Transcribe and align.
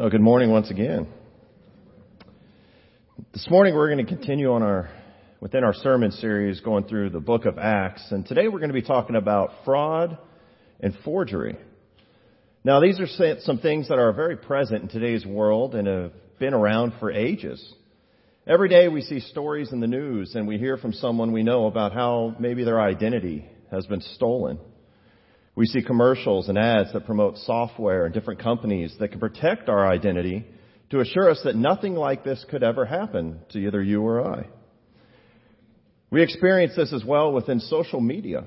Oh, 0.00 0.08
good 0.08 0.20
morning 0.20 0.52
once 0.52 0.70
again. 0.70 1.08
This 3.32 3.48
morning 3.50 3.74
we're 3.74 3.92
going 3.92 4.06
to 4.06 4.16
continue 4.16 4.52
on 4.52 4.62
our 4.62 4.88
within 5.40 5.64
our 5.64 5.74
sermon 5.74 6.12
series 6.12 6.60
going 6.60 6.84
through 6.84 7.10
the 7.10 7.18
book 7.18 7.46
of 7.46 7.58
Acts, 7.58 8.06
and 8.12 8.24
today 8.24 8.46
we're 8.46 8.60
going 8.60 8.70
to 8.70 8.74
be 8.74 8.82
talking 8.82 9.16
about 9.16 9.50
fraud 9.64 10.16
and 10.78 10.94
forgery. 11.04 11.56
Now, 12.62 12.78
these 12.78 13.00
are 13.00 13.38
some 13.40 13.58
things 13.58 13.88
that 13.88 13.98
are 13.98 14.12
very 14.12 14.36
present 14.36 14.82
in 14.82 14.88
today's 14.88 15.26
world 15.26 15.74
and 15.74 15.88
have 15.88 16.12
been 16.38 16.54
around 16.54 16.92
for 17.00 17.10
ages. 17.10 17.60
Every 18.46 18.68
day 18.68 18.86
we 18.86 19.02
see 19.02 19.18
stories 19.18 19.72
in 19.72 19.80
the 19.80 19.88
news 19.88 20.36
and 20.36 20.46
we 20.46 20.58
hear 20.58 20.76
from 20.76 20.92
someone 20.92 21.32
we 21.32 21.42
know 21.42 21.66
about 21.66 21.92
how 21.92 22.36
maybe 22.38 22.62
their 22.62 22.80
identity 22.80 23.50
has 23.72 23.84
been 23.86 24.02
stolen. 24.02 24.60
We 25.58 25.66
see 25.66 25.82
commercials 25.82 26.48
and 26.48 26.56
ads 26.56 26.92
that 26.92 27.04
promote 27.04 27.36
software 27.38 28.04
and 28.04 28.14
different 28.14 28.40
companies 28.40 28.94
that 29.00 29.08
can 29.08 29.18
protect 29.18 29.68
our 29.68 29.88
identity 29.88 30.46
to 30.90 31.00
assure 31.00 31.28
us 31.28 31.40
that 31.42 31.56
nothing 31.56 31.94
like 31.94 32.22
this 32.22 32.46
could 32.48 32.62
ever 32.62 32.84
happen 32.84 33.40
to 33.50 33.58
either 33.58 33.82
you 33.82 34.00
or 34.00 34.24
I. 34.24 34.46
We 36.12 36.22
experience 36.22 36.76
this 36.76 36.92
as 36.92 37.04
well 37.04 37.32
within 37.32 37.58
social 37.58 38.00
media. 38.00 38.44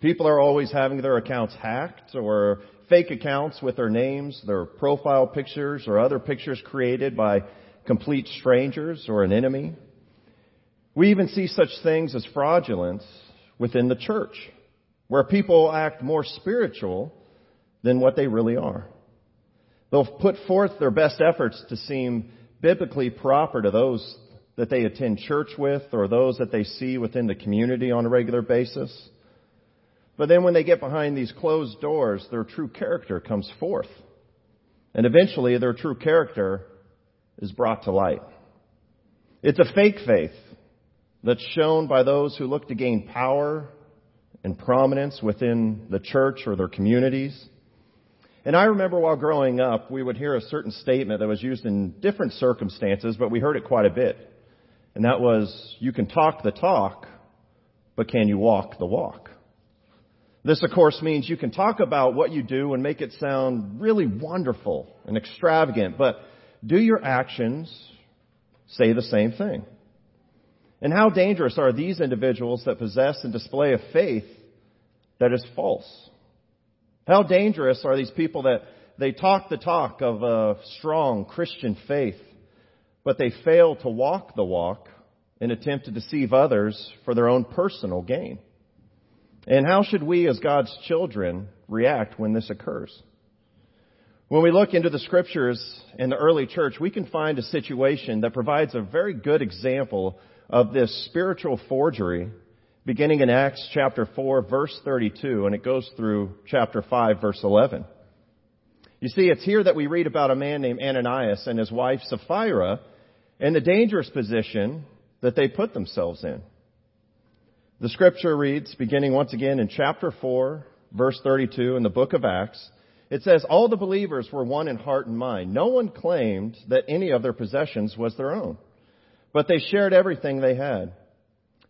People 0.00 0.26
are 0.26 0.40
always 0.40 0.72
having 0.72 1.02
their 1.02 1.18
accounts 1.18 1.54
hacked 1.54 2.14
or 2.14 2.62
fake 2.88 3.10
accounts 3.10 3.60
with 3.60 3.76
their 3.76 3.90
names, 3.90 4.42
their 4.46 4.64
profile 4.64 5.26
pictures, 5.26 5.84
or 5.86 5.98
other 5.98 6.18
pictures 6.18 6.62
created 6.64 7.14
by 7.14 7.40
complete 7.84 8.26
strangers 8.38 9.04
or 9.06 9.22
an 9.22 9.34
enemy. 9.34 9.74
We 10.94 11.10
even 11.10 11.28
see 11.28 11.46
such 11.46 11.68
things 11.82 12.14
as 12.14 12.26
fraudulence 12.32 13.04
within 13.58 13.88
the 13.88 13.96
church 13.96 14.34
where 15.12 15.24
people 15.24 15.70
act 15.70 16.02
more 16.02 16.24
spiritual 16.24 17.12
than 17.82 18.00
what 18.00 18.16
they 18.16 18.26
really 18.26 18.56
are. 18.56 18.88
They'll 19.90 20.06
put 20.06 20.36
forth 20.48 20.70
their 20.80 20.90
best 20.90 21.20
efforts 21.20 21.62
to 21.68 21.76
seem 21.76 22.30
biblically 22.62 23.10
proper 23.10 23.60
to 23.60 23.70
those 23.70 24.16
that 24.56 24.70
they 24.70 24.84
attend 24.84 25.18
church 25.18 25.50
with 25.58 25.82
or 25.92 26.08
those 26.08 26.38
that 26.38 26.50
they 26.50 26.64
see 26.64 26.96
within 26.96 27.26
the 27.26 27.34
community 27.34 27.90
on 27.90 28.06
a 28.06 28.08
regular 28.08 28.40
basis. 28.40 28.90
But 30.16 30.30
then 30.30 30.44
when 30.44 30.54
they 30.54 30.64
get 30.64 30.80
behind 30.80 31.14
these 31.14 31.34
closed 31.38 31.78
doors, 31.82 32.26
their 32.30 32.44
true 32.44 32.68
character 32.68 33.20
comes 33.20 33.52
forth. 33.60 33.90
And 34.94 35.04
eventually 35.04 35.58
their 35.58 35.74
true 35.74 35.96
character 35.96 36.62
is 37.36 37.52
brought 37.52 37.82
to 37.82 37.92
light. 37.92 38.22
It's 39.42 39.58
a 39.58 39.74
fake 39.74 39.96
faith 40.06 40.32
that's 41.22 41.46
shown 41.54 41.86
by 41.86 42.02
those 42.02 42.34
who 42.38 42.46
look 42.46 42.68
to 42.68 42.74
gain 42.74 43.08
power 43.12 43.68
and 44.44 44.58
prominence 44.58 45.20
within 45.22 45.86
the 45.90 46.00
church 46.00 46.40
or 46.46 46.56
their 46.56 46.68
communities. 46.68 47.48
And 48.44 48.56
I 48.56 48.64
remember 48.64 48.98
while 48.98 49.16
growing 49.16 49.60
up, 49.60 49.90
we 49.90 50.02
would 50.02 50.16
hear 50.16 50.34
a 50.34 50.40
certain 50.40 50.72
statement 50.72 51.20
that 51.20 51.28
was 51.28 51.42
used 51.42 51.64
in 51.64 51.92
different 52.00 52.32
circumstances, 52.32 53.16
but 53.16 53.30
we 53.30 53.38
heard 53.38 53.56
it 53.56 53.64
quite 53.64 53.86
a 53.86 53.90
bit. 53.90 54.16
And 54.94 55.04
that 55.04 55.20
was, 55.20 55.76
you 55.78 55.92
can 55.92 56.06
talk 56.06 56.42
the 56.42 56.50
talk, 56.50 57.06
but 57.94 58.08
can 58.08 58.28
you 58.28 58.38
walk 58.38 58.78
the 58.78 58.86
walk? 58.86 59.30
This, 60.44 60.62
of 60.64 60.70
course, 60.74 61.00
means 61.02 61.28
you 61.28 61.36
can 61.36 61.52
talk 61.52 61.78
about 61.78 62.14
what 62.14 62.32
you 62.32 62.42
do 62.42 62.74
and 62.74 62.82
make 62.82 63.00
it 63.00 63.12
sound 63.20 63.80
really 63.80 64.06
wonderful 64.06 64.88
and 65.06 65.16
extravagant, 65.16 65.96
but 65.96 66.16
do 66.66 66.76
your 66.76 67.02
actions 67.02 67.72
say 68.66 68.92
the 68.92 69.02
same 69.02 69.32
thing? 69.32 69.64
And 70.82 70.92
how 70.92 71.10
dangerous 71.10 71.58
are 71.58 71.72
these 71.72 72.00
individuals 72.00 72.64
that 72.66 72.78
possess 72.80 73.20
and 73.22 73.32
display 73.32 73.72
a 73.72 73.78
faith 73.92 74.24
that 75.20 75.32
is 75.32 75.46
false? 75.54 76.10
How 77.06 77.22
dangerous 77.22 77.82
are 77.84 77.96
these 77.96 78.10
people 78.10 78.42
that 78.42 78.62
they 78.98 79.12
talk 79.12 79.48
the 79.48 79.58
talk 79.58 80.02
of 80.02 80.24
a 80.24 80.56
strong 80.78 81.24
Christian 81.24 81.76
faith, 81.86 82.20
but 83.04 83.16
they 83.16 83.32
fail 83.44 83.76
to 83.76 83.88
walk 83.88 84.34
the 84.34 84.44
walk 84.44 84.88
and 85.40 85.52
attempt 85.52 85.84
to 85.84 85.92
deceive 85.92 86.32
others 86.32 86.92
for 87.04 87.14
their 87.14 87.28
own 87.28 87.44
personal 87.44 88.02
gain? 88.02 88.40
And 89.46 89.64
how 89.64 89.84
should 89.84 90.02
we 90.02 90.28
as 90.28 90.40
God's 90.40 90.76
children 90.86 91.48
react 91.68 92.18
when 92.18 92.32
this 92.32 92.50
occurs? 92.50 92.92
When 94.26 94.42
we 94.42 94.50
look 94.50 94.74
into 94.74 94.90
the 94.90 94.98
scriptures 94.98 95.62
in 95.96 96.10
the 96.10 96.16
early 96.16 96.46
church, 96.46 96.80
we 96.80 96.90
can 96.90 97.06
find 97.06 97.38
a 97.38 97.42
situation 97.42 98.22
that 98.22 98.32
provides 98.32 98.74
a 98.74 98.80
very 98.80 99.14
good 99.14 99.42
example 99.42 100.18
of 100.52 100.74
this 100.74 101.06
spiritual 101.06 101.58
forgery 101.66 102.28
beginning 102.84 103.20
in 103.20 103.30
Acts 103.30 103.66
chapter 103.72 104.06
4 104.14 104.42
verse 104.42 104.78
32 104.84 105.46
and 105.46 105.54
it 105.54 105.64
goes 105.64 105.90
through 105.96 106.34
chapter 106.46 106.82
5 106.82 107.20
verse 107.22 107.40
11. 107.42 107.86
You 109.00 109.08
see, 109.08 109.22
it's 109.22 109.44
here 109.44 109.64
that 109.64 109.74
we 109.74 109.86
read 109.86 110.06
about 110.06 110.30
a 110.30 110.36
man 110.36 110.60
named 110.60 110.80
Ananias 110.80 111.46
and 111.46 111.58
his 111.58 111.72
wife 111.72 112.00
Sapphira 112.02 112.80
and 113.40 113.56
the 113.56 113.60
dangerous 113.60 114.10
position 114.10 114.84
that 115.22 115.34
they 115.34 115.48
put 115.48 115.72
themselves 115.72 116.22
in. 116.22 116.42
The 117.80 117.88
scripture 117.88 118.36
reads, 118.36 118.74
beginning 118.74 119.12
once 119.12 119.32
again 119.32 119.58
in 119.58 119.68
chapter 119.68 120.12
4, 120.20 120.66
verse 120.92 121.18
32 121.24 121.76
in 121.76 121.82
the 121.82 121.88
book 121.88 122.12
of 122.12 122.24
Acts, 122.24 122.70
it 123.10 123.22
says, 123.22 123.44
All 123.48 123.68
the 123.68 123.76
believers 123.76 124.28
were 124.32 124.44
one 124.44 124.68
in 124.68 124.76
heart 124.76 125.06
and 125.06 125.18
mind. 125.18 125.52
No 125.52 125.68
one 125.68 125.88
claimed 125.88 126.56
that 126.68 126.84
any 126.88 127.10
of 127.10 127.22
their 127.22 127.32
possessions 127.32 127.96
was 127.96 128.16
their 128.16 128.32
own 128.32 128.58
but 129.32 129.48
they 129.48 129.58
shared 129.58 129.92
everything 129.92 130.40
they 130.40 130.54
had. 130.54 130.92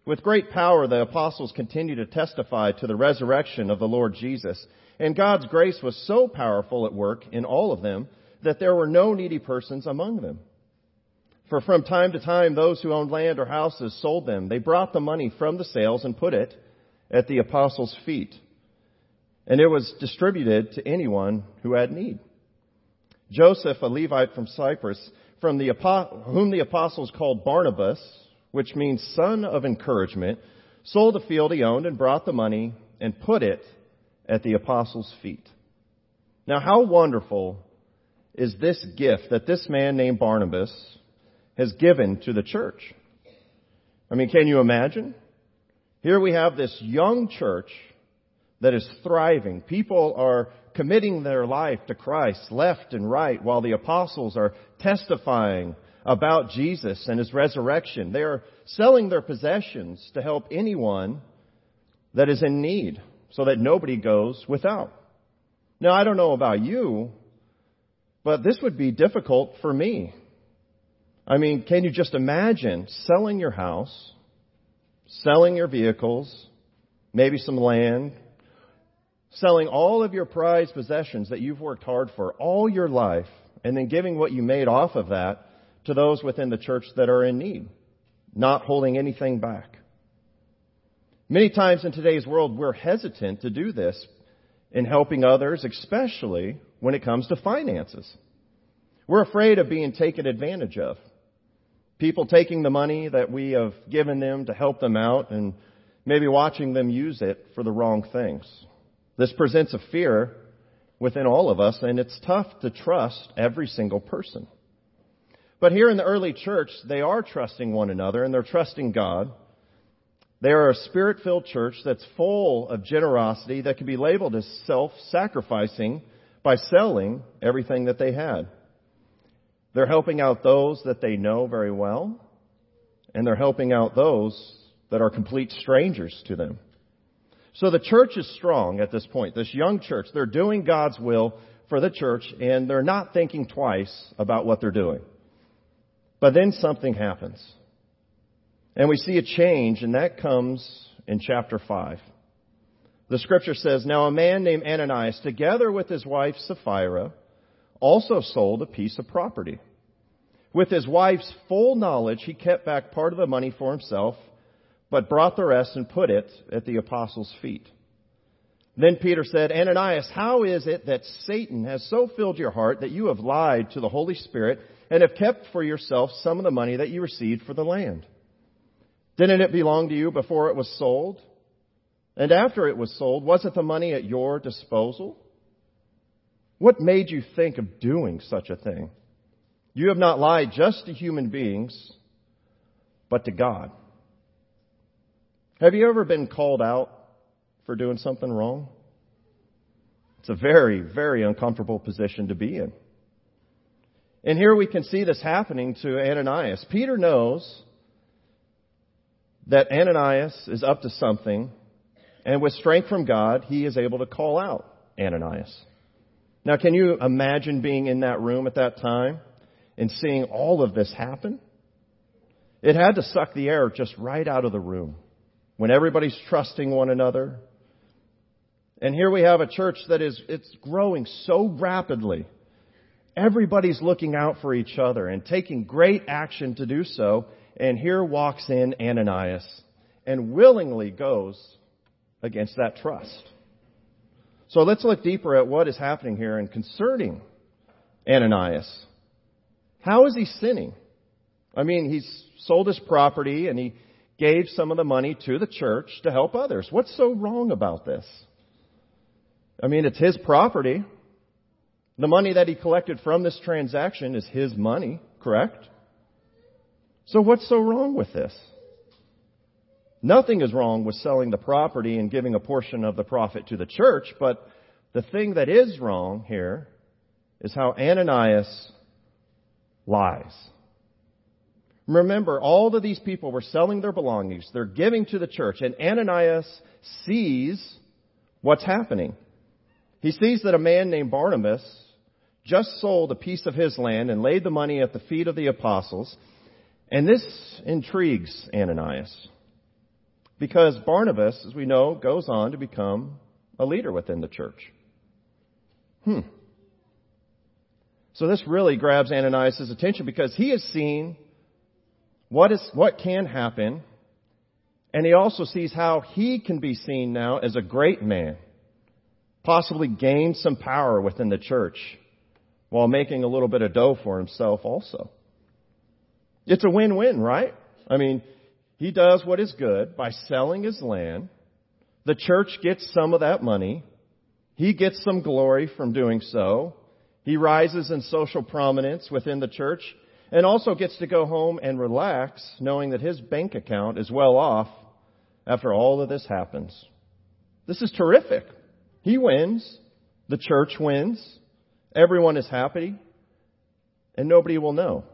With 0.04 0.22
great 0.22 0.50
power, 0.50 0.86
the 0.86 1.02
apostles 1.02 1.52
continued 1.54 1.96
to 1.96 2.06
testify 2.06 2.72
to 2.72 2.86
the 2.86 2.96
resurrection 2.96 3.70
of 3.70 3.78
the 3.78 3.88
Lord 3.88 4.14
Jesus. 4.14 4.64
And 4.98 5.16
God's 5.16 5.46
grace 5.46 5.78
was 5.82 5.96
so 6.06 6.26
powerful 6.26 6.86
at 6.86 6.92
work 6.92 7.24
in 7.30 7.44
all 7.44 7.72
of 7.72 7.82
them 7.82 8.08
that 8.42 8.58
there 8.58 8.74
were 8.74 8.88
no 8.88 9.14
needy 9.14 9.38
persons 9.38 9.86
among 9.86 10.20
them. 10.20 10.40
For 11.48 11.60
from 11.60 11.84
time 11.84 12.12
to 12.12 12.20
time, 12.20 12.54
those 12.54 12.80
who 12.80 12.92
owned 12.92 13.10
land 13.10 13.38
or 13.38 13.44
houses 13.44 13.96
sold 14.00 14.26
them. 14.26 14.48
They 14.48 14.58
brought 14.58 14.92
the 14.92 15.00
money 15.00 15.30
from 15.38 15.58
the 15.58 15.64
sales 15.64 16.04
and 16.04 16.16
put 16.16 16.34
it 16.34 16.54
at 17.10 17.28
the 17.28 17.38
apostles' 17.38 17.96
feet. 18.06 18.34
And 19.46 19.60
it 19.60 19.66
was 19.66 19.92
distributed 20.00 20.72
to 20.72 20.88
anyone 20.88 21.44
who 21.62 21.74
had 21.74 21.92
need. 21.92 22.18
Joseph, 23.30 23.78
a 23.82 23.86
Levite 23.86 24.34
from 24.34 24.46
Cyprus, 24.46 25.10
from 25.42 25.58
the, 25.58 25.72
whom 26.24 26.52
the 26.52 26.60
apostles 26.60 27.12
called 27.18 27.44
Barnabas, 27.44 28.00
which 28.52 28.76
means 28.76 29.02
son 29.16 29.44
of 29.44 29.64
encouragement, 29.64 30.38
sold 30.84 31.16
the 31.16 31.26
field 31.26 31.52
he 31.52 31.64
owned 31.64 31.84
and 31.84 31.98
brought 31.98 32.24
the 32.24 32.32
money 32.32 32.72
and 33.00 33.20
put 33.20 33.42
it 33.42 33.60
at 34.26 34.44
the 34.44 34.52
apostles' 34.52 35.12
feet. 35.20 35.46
Now, 36.46 36.60
how 36.60 36.84
wonderful 36.84 37.58
is 38.34 38.54
this 38.60 38.86
gift 38.96 39.24
that 39.30 39.46
this 39.46 39.68
man 39.68 39.96
named 39.96 40.20
Barnabas 40.20 40.72
has 41.58 41.72
given 41.72 42.20
to 42.20 42.32
the 42.32 42.44
church? 42.44 42.94
I 44.08 44.14
mean, 44.14 44.28
can 44.28 44.46
you 44.46 44.60
imagine? 44.60 45.12
Here 46.02 46.20
we 46.20 46.32
have 46.32 46.56
this 46.56 46.76
young 46.80 47.28
church 47.28 47.70
that 48.62 48.74
is 48.74 48.88
thriving. 49.02 49.60
People 49.60 50.14
are 50.16 50.48
committing 50.74 51.22
their 51.22 51.46
life 51.46 51.80
to 51.88 51.94
Christ 51.94 52.50
left 52.50 52.94
and 52.94 53.08
right 53.08 53.42
while 53.42 53.60
the 53.60 53.72
apostles 53.72 54.36
are 54.36 54.54
testifying 54.78 55.76
about 56.06 56.50
Jesus 56.50 57.06
and 57.08 57.18
his 57.18 57.34
resurrection. 57.34 58.12
They 58.12 58.22
are 58.22 58.42
selling 58.64 59.08
their 59.08 59.20
possessions 59.20 60.10
to 60.14 60.22
help 60.22 60.46
anyone 60.50 61.20
that 62.14 62.28
is 62.28 62.42
in 62.42 62.62
need 62.62 63.02
so 63.30 63.44
that 63.46 63.58
nobody 63.58 63.96
goes 63.96 64.44
without. 64.48 64.92
Now, 65.80 65.92
I 65.92 66.04
don't 66.04 66.16
know 66.16 66.32
about 66.32 66.60
you, 66.60 67.10
but 68.22 68.44
this 68.44 68.60
would 68.62 68.78
be 68.78 68.92
difficult 68.92 69.54
for 69.60 69.72
me. 69.72 70.14
I 71.26 71.38
mean, 71.38 71.64
can 71.64 71.82
you 71.82 71.90
just 71.90 72.14
imagine 72.14 72.86
selling 73.06 73.40
your 73.40 73.50
house, 73.50 74.12
selling 75.06 75.56
your 75.56 75.66
vehicles, 75.68 76.46
maybe 77.12 77.38
some 77.38 77.56
land, 77.56 78.12
selling 79.34 79.68
all 79.68 80.02
of 80.02 80.14
your 80.14 80.24
prized 80.24 80.74
possessions 80.74 81.30
that 81.30 81.40
you've 81.40 81.60
worked 81.60 81.84
hard 81.84 82.10
for 82.16 82.32
all 82.34 82.68
your 82.68 82.88
life, 82.88 83.26
and 83.64 83.76
then 83.76 83.88
giving 83.88 84.18
what 84.18 84.32
you 84.32 84.42
made 84.42 84.68
off 84.68 84.94
of 84.94 85.08
that 85.08 85.46
to 85.84 85.94
those 85.94 86.22
within 86.22 86.50
the 86.50 86.58
church 86.58 86.84
that 86.96 87.08
are 87.08 87.24
in 87.24 87.38
need, 87.38 87.68
not 88.34 88.62
holding 88.62 88.98
anything 88.98 89.38
back. 89.38 89.78
Many 91.28 91.48
times 91.50 91.84
in 91.84 91.92
today's 91.92 92.26
world, 92.26 92.58
we're 92.58 92.72
hesitant 92.72 93.40
to 93.40 93.50
do 93.50 93.72
this 93.72 94.06
in 94.70 94.84
helping 94.84 95.24
others, 95.24 95.64
especially 95.64 96.60
when 96.80 96.94
it 96.94 97.04
comes 97.04 97.26
to 97.28 97.36
finances. 97.36 98.10
We're 99.06 99.22
afraid 99.22 99.58
of 99.58 99.68
being 99.68 99.92
taken 99.92 100.26
advantage 100.26 100.78
of. 100.78 100.98
People 101.98 102.26
taking 102.26 102.62
the 102.62 102.70
money 102.70 103.08
that 103.08 103.30
we 103.30 103.52
have 103.52 103.74
given 103.88 104.20
them 104.20 104.46
to 104.46 104.52
help 104.52 104.80
them 104.80 104.96
out 104.96 105.30
and 105.30 105.54
maybe 106.04 106.28
watching 106.28 106.72
them 106.72 106.90
use 106.90 107.22
it 107.22 107.46
for 107.54 107.62
the 107.62 107.72
wrong 107.72 108.06
things. 108.12 108.44
This 109.16 109.32
presents 109.32 109.74
a 109.74 109.78
fear 109.90 110.36
within 110.98 111.26
all 111.26 111.50
of 111.50 111.60
us, 111.60 111.78
and 111.82 111.98
it's 111.98 112.18
tough 112.24 112.46
to 112.60 112.70
trust 112.70 113.32
every 113.36 113.66
single 113.66 114.00
person. 114.00 114.46
But 115.60 115.72
here 115.72 115.90
in 115.90 115.96
the 115.96 116.04
early 116.04 116.32
church, 116.32 116.70
they 116.88 117.02
are 117.02 117.22
trusting 117.22 117.72
one 117.72 117.90
another 117.90 118.24
and 118.24 118.34
they're 118.34 118.42
trusting 118.42 118.90
God. 118.92 119.30
They 120.40 120.50
are 120.50 120.70
a 120.70 120.74
spirit 120.74 121.18
filled 121.22 121.44
church 121.46 121.76
that's 121.84 122.04
full 122.16 122.68
of 122.68 122.82
generosity 122.82 123.60
that 123.60 123.76
can 123.76 123.86
be 123.86 123.96
labeled 123.96 124.34
as 124.34 124.44
self 124.66 124.90
sacrificing 125.10 126.02
by 126.42 126.56
selling 126.56 127.22
everything 127.40 127.84
that 127.84 127.98
they 127.98 128.12
had. 128.12 128.48
They're 129.72 129.86
helping 129.86 130.20
out 130.20 130.42
those 130.42 130.82
that 130.84 131.00
they 131.00 131.16
know 131.16 131.46
very 131.46 131.70
well, 131.70 132.20
and 133.14 133.24
they're 133.24 133.36
helping 133.36 133.72
out 133.72 133.94
those 133.94 134.56
that 134.90 135.00
are 135.00 135.10
complete 135.10 135.52
strangers 135.52 136.20
to 136.26 136.34
them. 136.34 136.58
So 137.54 137.70
the 137.70 137.78
church 137.78 138.16
is 138.16 138.34
strong 138.34 138.80
at 138.80 138.90
this 138.90 139.06
point. 139.06 139.34
This 139.34 139.52
young 139.52 139.80
church, 139.80 140.06
they're 140.14 140.26
doing 140.26 140.64
God's 140.64 140.98
will 140.98 141.34
for 141.68 141.80
the 141.80 141.90
church, 141.90 142.24
and 142.40 142.68
they're 142.68 142.82
not 142.82 143.12
thinking 143.12 143.46
twice 143.46 144.14
about 144.18 144.46
what 144.46 144.60
they're 144.60 144.70
doing. 144.70 145.00
But 146.20 146.34
then 146.34 146.52
something 146.52 146.94
happens. 146.94 147.44
And 148.74 148.88
we 148.88 148.96
see 148.96 149.18
a 149.18 149.22
change, 149.22 149.82
and 149.82 149.94
that 149.94 150.18
comes 150.18 150.88
in 151.06 151.20
chapter 151.20 151.58
5. 151.58 151.98
The 153.08 153.18
scripture 153.18 153.54
says, 153.54 153.84
Now 153.84 154.06
a 154.06 154.10
man 154.10 154.44
named 154.44 154.62
Ananias, 154.64 155.20
together 155.22 155.70
with 155.70 155.88
his 155.88 156.06
wife 156.06 156.36
Sapphira, 156.36 157.12
also 157.80 158.20
sold 158.20 158.62
a 158.62 158.66
piece 158.66 158.98
of 158.98 159.08
property. 159.08 159.58
With 160.54 160.68
his 160.68 160.86
wife's 160.86 161.32
full 161.48 161.74
knowledge, 161.74 162.22
he 162.24 162.34
kept 162.34 162.64
back 162.64 162.92
part 162.92 163.12
of 163.12 163.18
the 163.18 163.26
money 163.26 163.54
for 163.58 163.72
himself, 163.72 164.16
but 164.92 165.08
brought 165.08 165.36
the 165.36 165.44
rest 165.44 165.74
and 165.74 165.88
put 165.88 166.10
it 166.10 166.30
at 166.52 166.66
the 166.66 166.76
apostles' 166.76 167.34
feet. 167.40 167.66
Then 168.76 168.96
Peter 168.96 169.24
said, 169.24 169.50
Ananias, 169.50 170.08
how 170.14 170.44
is 170.44 170.66
it 170.66 170.84
that 170.84 171.04
Satan 171.24 171.64
has 171.64 171.82
so 171.88 172.10
filled 172.14 172.38
your 172.38 172.50
heart 172.50 172.80
that 172.80 172.90
you 172.90 173.06
have 173.06 173.18
lied 173.18 173.70
to 173.70 173.80
the 173.80 173.88
Holy 173.88 174.14
Spirit 174.14 174.60
and 174.90 175.00
have 175.00 175.14
kept 175.14 175.46
for 175.50 175.62
yourself 175.62 176.10
some 176.22 176.36
of 176.36 176.44
the 176.44 176.50
money 176.50 176.76
that 176.76 176.90
you 176.90 177.00
received 177.00 177.42
for 177.42 177.54
the 177.54 177.64
land? 177.64 178.06
Didn't 179.16 179.40
it 179.40 179.50
belong 179.50 179.88
to 179.88 179.94
you 179.94 180.10
before 180.10 180.50
it 180.50 180.56
was 180.56 180.70
sold? 180.78 181.18
And 182.14 182.30
after 182.30 182.68
it 182.68 182.76
was 182.76 182.94
sold, 182.98 183.24
wasn't 183.24 183.54
the 183.54 183.62
money 183.62 183.94
at 183.94 184.04
your 184.04 184.40
disposal? 184.40 185.16
What 186.58 186.80
made 186.80 187.08
you 187.08 187.22
think 187.34 187.56
of 187.56 187.80
doing 187.80 188.20
such 188.20 188.50
a 188.50 188.56
thing? 188.56 188.90
You 189.72 189.88
have 189.88 189.96
not 189.96 190.18
lied 190.18 190.50
just 190.52 190.84
to 190.84 190.92
human 190.92 191.30
beings, 191.30 191.92
but 193.08 193.24
to 193.24 193.30
God. 193.30 193.70
Have 195.62 195.74
you 195.74 195.88
ever 195.88 196.04
been 196.04 196.26
called 196.26 196.60
out 196.60 196.90
for 197.66 197.76
doing 197.76 197.96
something 197.96 198.28
wrong? 198.28 198.68
It's 200.18 200.28
a 200.28 200.34
very, 200.34 200.80
very 200.80 201.22
uncomfortable 201.22 201.78
position 201.78 202.28
to 202.28 202.34
be 202.34 202.56
in. 202.56 202.72
And 204.24 204.36
here 204.36 204.56
we 204.56 204.66
can 204.66 204.82
see 204.82 205.04
this 205.04 205.22
happening 205.22 205.76
to 205.82 206.00
Ananias. 206.00 206.66
Peter 206.68 206.98
knows 206.98 207.62
that 209.46 209.70
Ananias 209.70 210.48
is 210.48 210.64
up 210.64 210.82
to 210.82 210.90
something, 210.90 211.52
and 212.24 212.42
with 212.42 212.54
strength 212.54 212.88
from 212.88 213.04
God, 213.04 213.44
he 213.44 213.64
is 213.64 213.78
able 213.78 214.00
to 214.00 214.06
call 214.06 214.40
out 214.40 214.66
Ananias. 214.98 215.56
Now, 216.44 216.56
can 216.56 216.74
you 216.74 216.98
imagine 217.00 217.60
being 217.60 217.86
in 217.86 218.00
that 218.00 218.20
room 218.20 218.48
at 218.48 218.56
that 218.56 218.78
time 218.78 219.20
and 219.78 219.92
seeing 219.92 220.24
all 220.24 220.60
of 220.60 220.74
this 220.74 220.92
happen? 220.92 221.38
It 222.62 222.74
had 222.74 222.96
to 222.96 223.02
suck 223.04 223.32
the 223.32 223.48
air 223.48 223.70
just 223.70 223.96
right 223.96 224.26
out 224.26 224.44
of 224.44 224.50
the 224.50 224.58
room 224.58 224.96
when 225.62 225.70
everybody's 225.70 226.18
trusting 226.28 226.72
one 226.72 226.90
another. 226.90 227.38
And 228.80 228.96
here 228.96 229.12
we 229.12 229.22
have 229.22 229.40
a 229.40 229.46
church 229.46 229.76
that 229.90 230.02
is, 230.02 230.20
it's 230.28 230.56
growing 230.60 231.06
so 231.06 231.46
rapidly. 231.46 232.26
Everybody's 233.16 233.80
looking 233.80 234.16
out 234.16 234.38
for 234.42 234.54
each 234.54 234.76
other 234.76 235.06
and 235.06 235.24
taking 235.24 235.62
great 235.62 236.02
action 236.08 236.56
to 236.56 236.66
do 236.66 236.82
so. 236.82 237.26
And 237.56 237.78
here 237.78 238.02
walks 238.02 238.50
in 238.50 238.74
Ananias 238.80 239.46
and 240.04 240.32
willingly 240.32 240.90
goes 240.90 241.40
against 242.24 242.56
that 242.56 242.78
trust. 242.78 243.22
So 244.48 244.62
let's 244.62 244.82
look 244.82 245.04
deeper 245.04 245.36
at 245.36 245.46
what 245.46 245.68
is 245.68 245.78
happening 245.78 246.16
here 246.16 246.38
and 246.38 246.50
concerning 246.50 247.20
Ananias. 248.04 248.68
How 249.78 250.06
is 250.06 250.16
he 250.16 250.24
sinning? 250.24 250.74
I 251.56 251.62
mean, 251.62 251.88
he's 251.88 252.24
sold 252.46 252.66
his 252.66 252.80
property 252.80 253.46
and 253.46 253.56
he 253.56 253.74
gave 254.22 254.46
some 254.50 254.70
of 254.70 254.76
the 254.76 254.84
money 254.84 255.16
to 255.26 255.36
the 255.36 255.48
church 255.48 255.90
to 256.04 256.12
help 256.12 256.36
others. 256.36 256.68
What's 256.70 256.96
so 256.96 257.12
wrong 257.12 257.50
about 257.50 257.84
this? 257.84 258.06
I 259.60 259.66
mean, 259.66 259.84
it's 259.84 259.98
his 259.98 260.16
property. 260.16 260.84
The 261.98 262.06
money 262.06 262.32
that 262.34 262.46
he 262.46 262.54
collected 262.54 263.00
from 263.00 263.24
this 263.24 263.40
transaction 263.44 264.14
is 264.14 264.24
his 264.28 264.54
money, 264.54 265.00
correct? 265.18 265.66
So 267.06 267.20
what's 267.20 267.48
so 267.48 267.58
wrong 267.58 267.96
with 267.96 268.12
this? 268.12 268.32
Nothing 270.02 270.40
is 270.40 270.52
wrong 270.52 270.84
with 270.84 270.94
selling 270.94 271.32
the 271.32 271.36
property 271.36 271.98
and 271.98 272.08
giving 272.08 272.36
a 272.36 272.40
portion 272.40 272.84
of 272.84 272.94
the 272.94 273.02
profit 273.02 273.48
to 273.48 273.56
the 273.56 273.66
church, 273.66 274.14
but 274.20 274.48
the 274.92 275.02
thing 275.02 275.34
that 275.34 275.48
is 275.48 275.80
wrong 275.80 276.24
here 276.28 276.68
is 277.40 277.52
how 277.52 277.72
Ananias 277.72 278.70
lies. 279.84 280.32
Remember, 281.86 282.40
all 282.40 282.74
of 282.74 282.82
these 282.82 283.00
people 283.00 283.32
were 283.32 283.40
selling 283.40 283.80
their 283.80 283.92
belongings. 283.92 284.48
They're 284.52 284.64
giving 284.64 285.04
to 285.06 285.18
the 285.18 285.26
church, 285.26 285.60
and 285.60 285.74
Ananias 285.80 286.46
sees 287.04 287.76
what's 288.40 288.64
happening. 288.64 289.16
He 290.00 290.12
sees 290.12 290.42
that 290.42 290.54
a 290.54 290.58
man 290.58 290.90
named 290.90 291.10
Barnabas 291.10 291.62
just 292.44 292.80
sold 292.80 293.10
a 293.12 293.16
piece 293.16 293.46
of 293.46 293.54
his 293.54 293.78
land 293.78 294.10
and 294.10 294.22
laid 294.22 294.44
the 294.44 294.50
money 294.50 294.80
at 294.80 294.92
the 294.92 294.98
feet 295.00 295.28
of 295.28 295.36
the 295.36 295.46
apostles, 295.46 296.16
and 296.90 297.08
this 297.08 297.24
intrigues 297.64 298.48
Ananias. 298.54 299.28
Because 300.38 300.76
Barnabas, 300.84 301.44
as 301.46 301.54
we 301.54 301.66
know, 301.66 301.94
goes 301.94 302.28
on 302.28 302.50
to 302.52 302.58
become 302.58 303.20
a 303.58 303.64
leader 303.64 303.92
within 303.92 304.20
the 304.20 304.28
church. 304.28 304.72
Hmm. 306.04 306.20
So 308.14 308.26
this 308.26 308.42
really 308.46 308.76
grabs 308.76 309.12
Ananias' 309.12 309.70
attention 309.70 310.04
because 310.04 310.34
he 310.34 310.50
has 310.50 310.62
seen 310.64 311.16
what 312.32 312.50
is, 312.50 312.70
what 312.72 312.96
can 312.96 313.26
happen, 313.26 313.82
and 314.94 315.04
he 315.04 315.12
also 315.12 315.44
sees 315.44 315.70
how 315.70 316.00
he 316.00 316.40
can 316.40 316.60
be 316.60 316.74
seen 316.74 317.12
now 317.12 317.36
as 317.36 317.56
a 317.56 317.60
great 317.60 318.00
man, 318.00 318.38
possibly 319.42 319.86
gain 319.86 320.32
some 320.32 320.56
power 320.56 320.98
within 320.98 321.28
the 321.28 321.36
church 321.36 321.76
while 322.70 322.88
making 322.88 323.22
a 323.22 323.26
little 323.26 323.48
bit 323.48 323.60
of 323.60 323.74
dough 323.74 323.98
for 324.02 324.16
himself 324.16 324.60
also. 324.64 325.10
It's 326.46 326.64
a 326.64 326.70
win-win, 326.70 327.20
right? 327.20 327.52
I 327.86 327.98
mean, 327.98 328.22
he 328.78 328.92
does 328.92 329.22
what 329.26 329.38
is 329.38 329.52
good 329.58 329.94
by 329.94 330.12
selling 330.12 330.62
his 330.62 330.80
land. 330.80 331.28
The 332.06 332.14
church 332.14 332.60
gets 332.62 332.90
some 332.94 333.12
of 333.12 333.20
that 333.20 333.42
money. 333.42 333.84
He 334.54 334.72
gets 334.72 335.04
some 335.04 335.20
glory 335.20 335.70
from 335.76 335.92
doing 335.92 336.22
so. 336.22 336.76
He 337.24 337.36
rises 337.36 337.90
in 337.90 338.00
social 338.00 338.42
prominence 338.42 339.10
within 339.10 339.38
the 339.38 339.48
church 339.48 339.82
and 340.32 340.46
also 340.46 340.74
gets 340.74 340.96
to 340.96 341.06
go 341.06 341.26
home 341.26 341.60
and 341.62 341.78
relax 341.78 342.42
knowing 342.58 342.90
that 342.90 343.02
his 343.02 343.20
bank 343.20 343.54
account 343.54 343.98
is 343.98 344.10
well 344.10 344.36
off 344.36 344.68
after 345.46 345.72
all 345.74 346.00
of 346.00 346.08
this 346.08 346.26
happens. 346.26 346.74
This 347.66 347.82
is 347.82 347.92
terrific. 347.96 348.44
He 349.02 349.18
wins. 349.18 349.78
The 350.28 350.38
church 350.38 350.76
wins. 350.80 351.22
Everyone 351.94 352.38
is 352.38 352.48
happy. 352.48 352.98
And 354.16 354.28
nobody 354.28 354.56
will 354.56 354.72
know. 354.72 355.04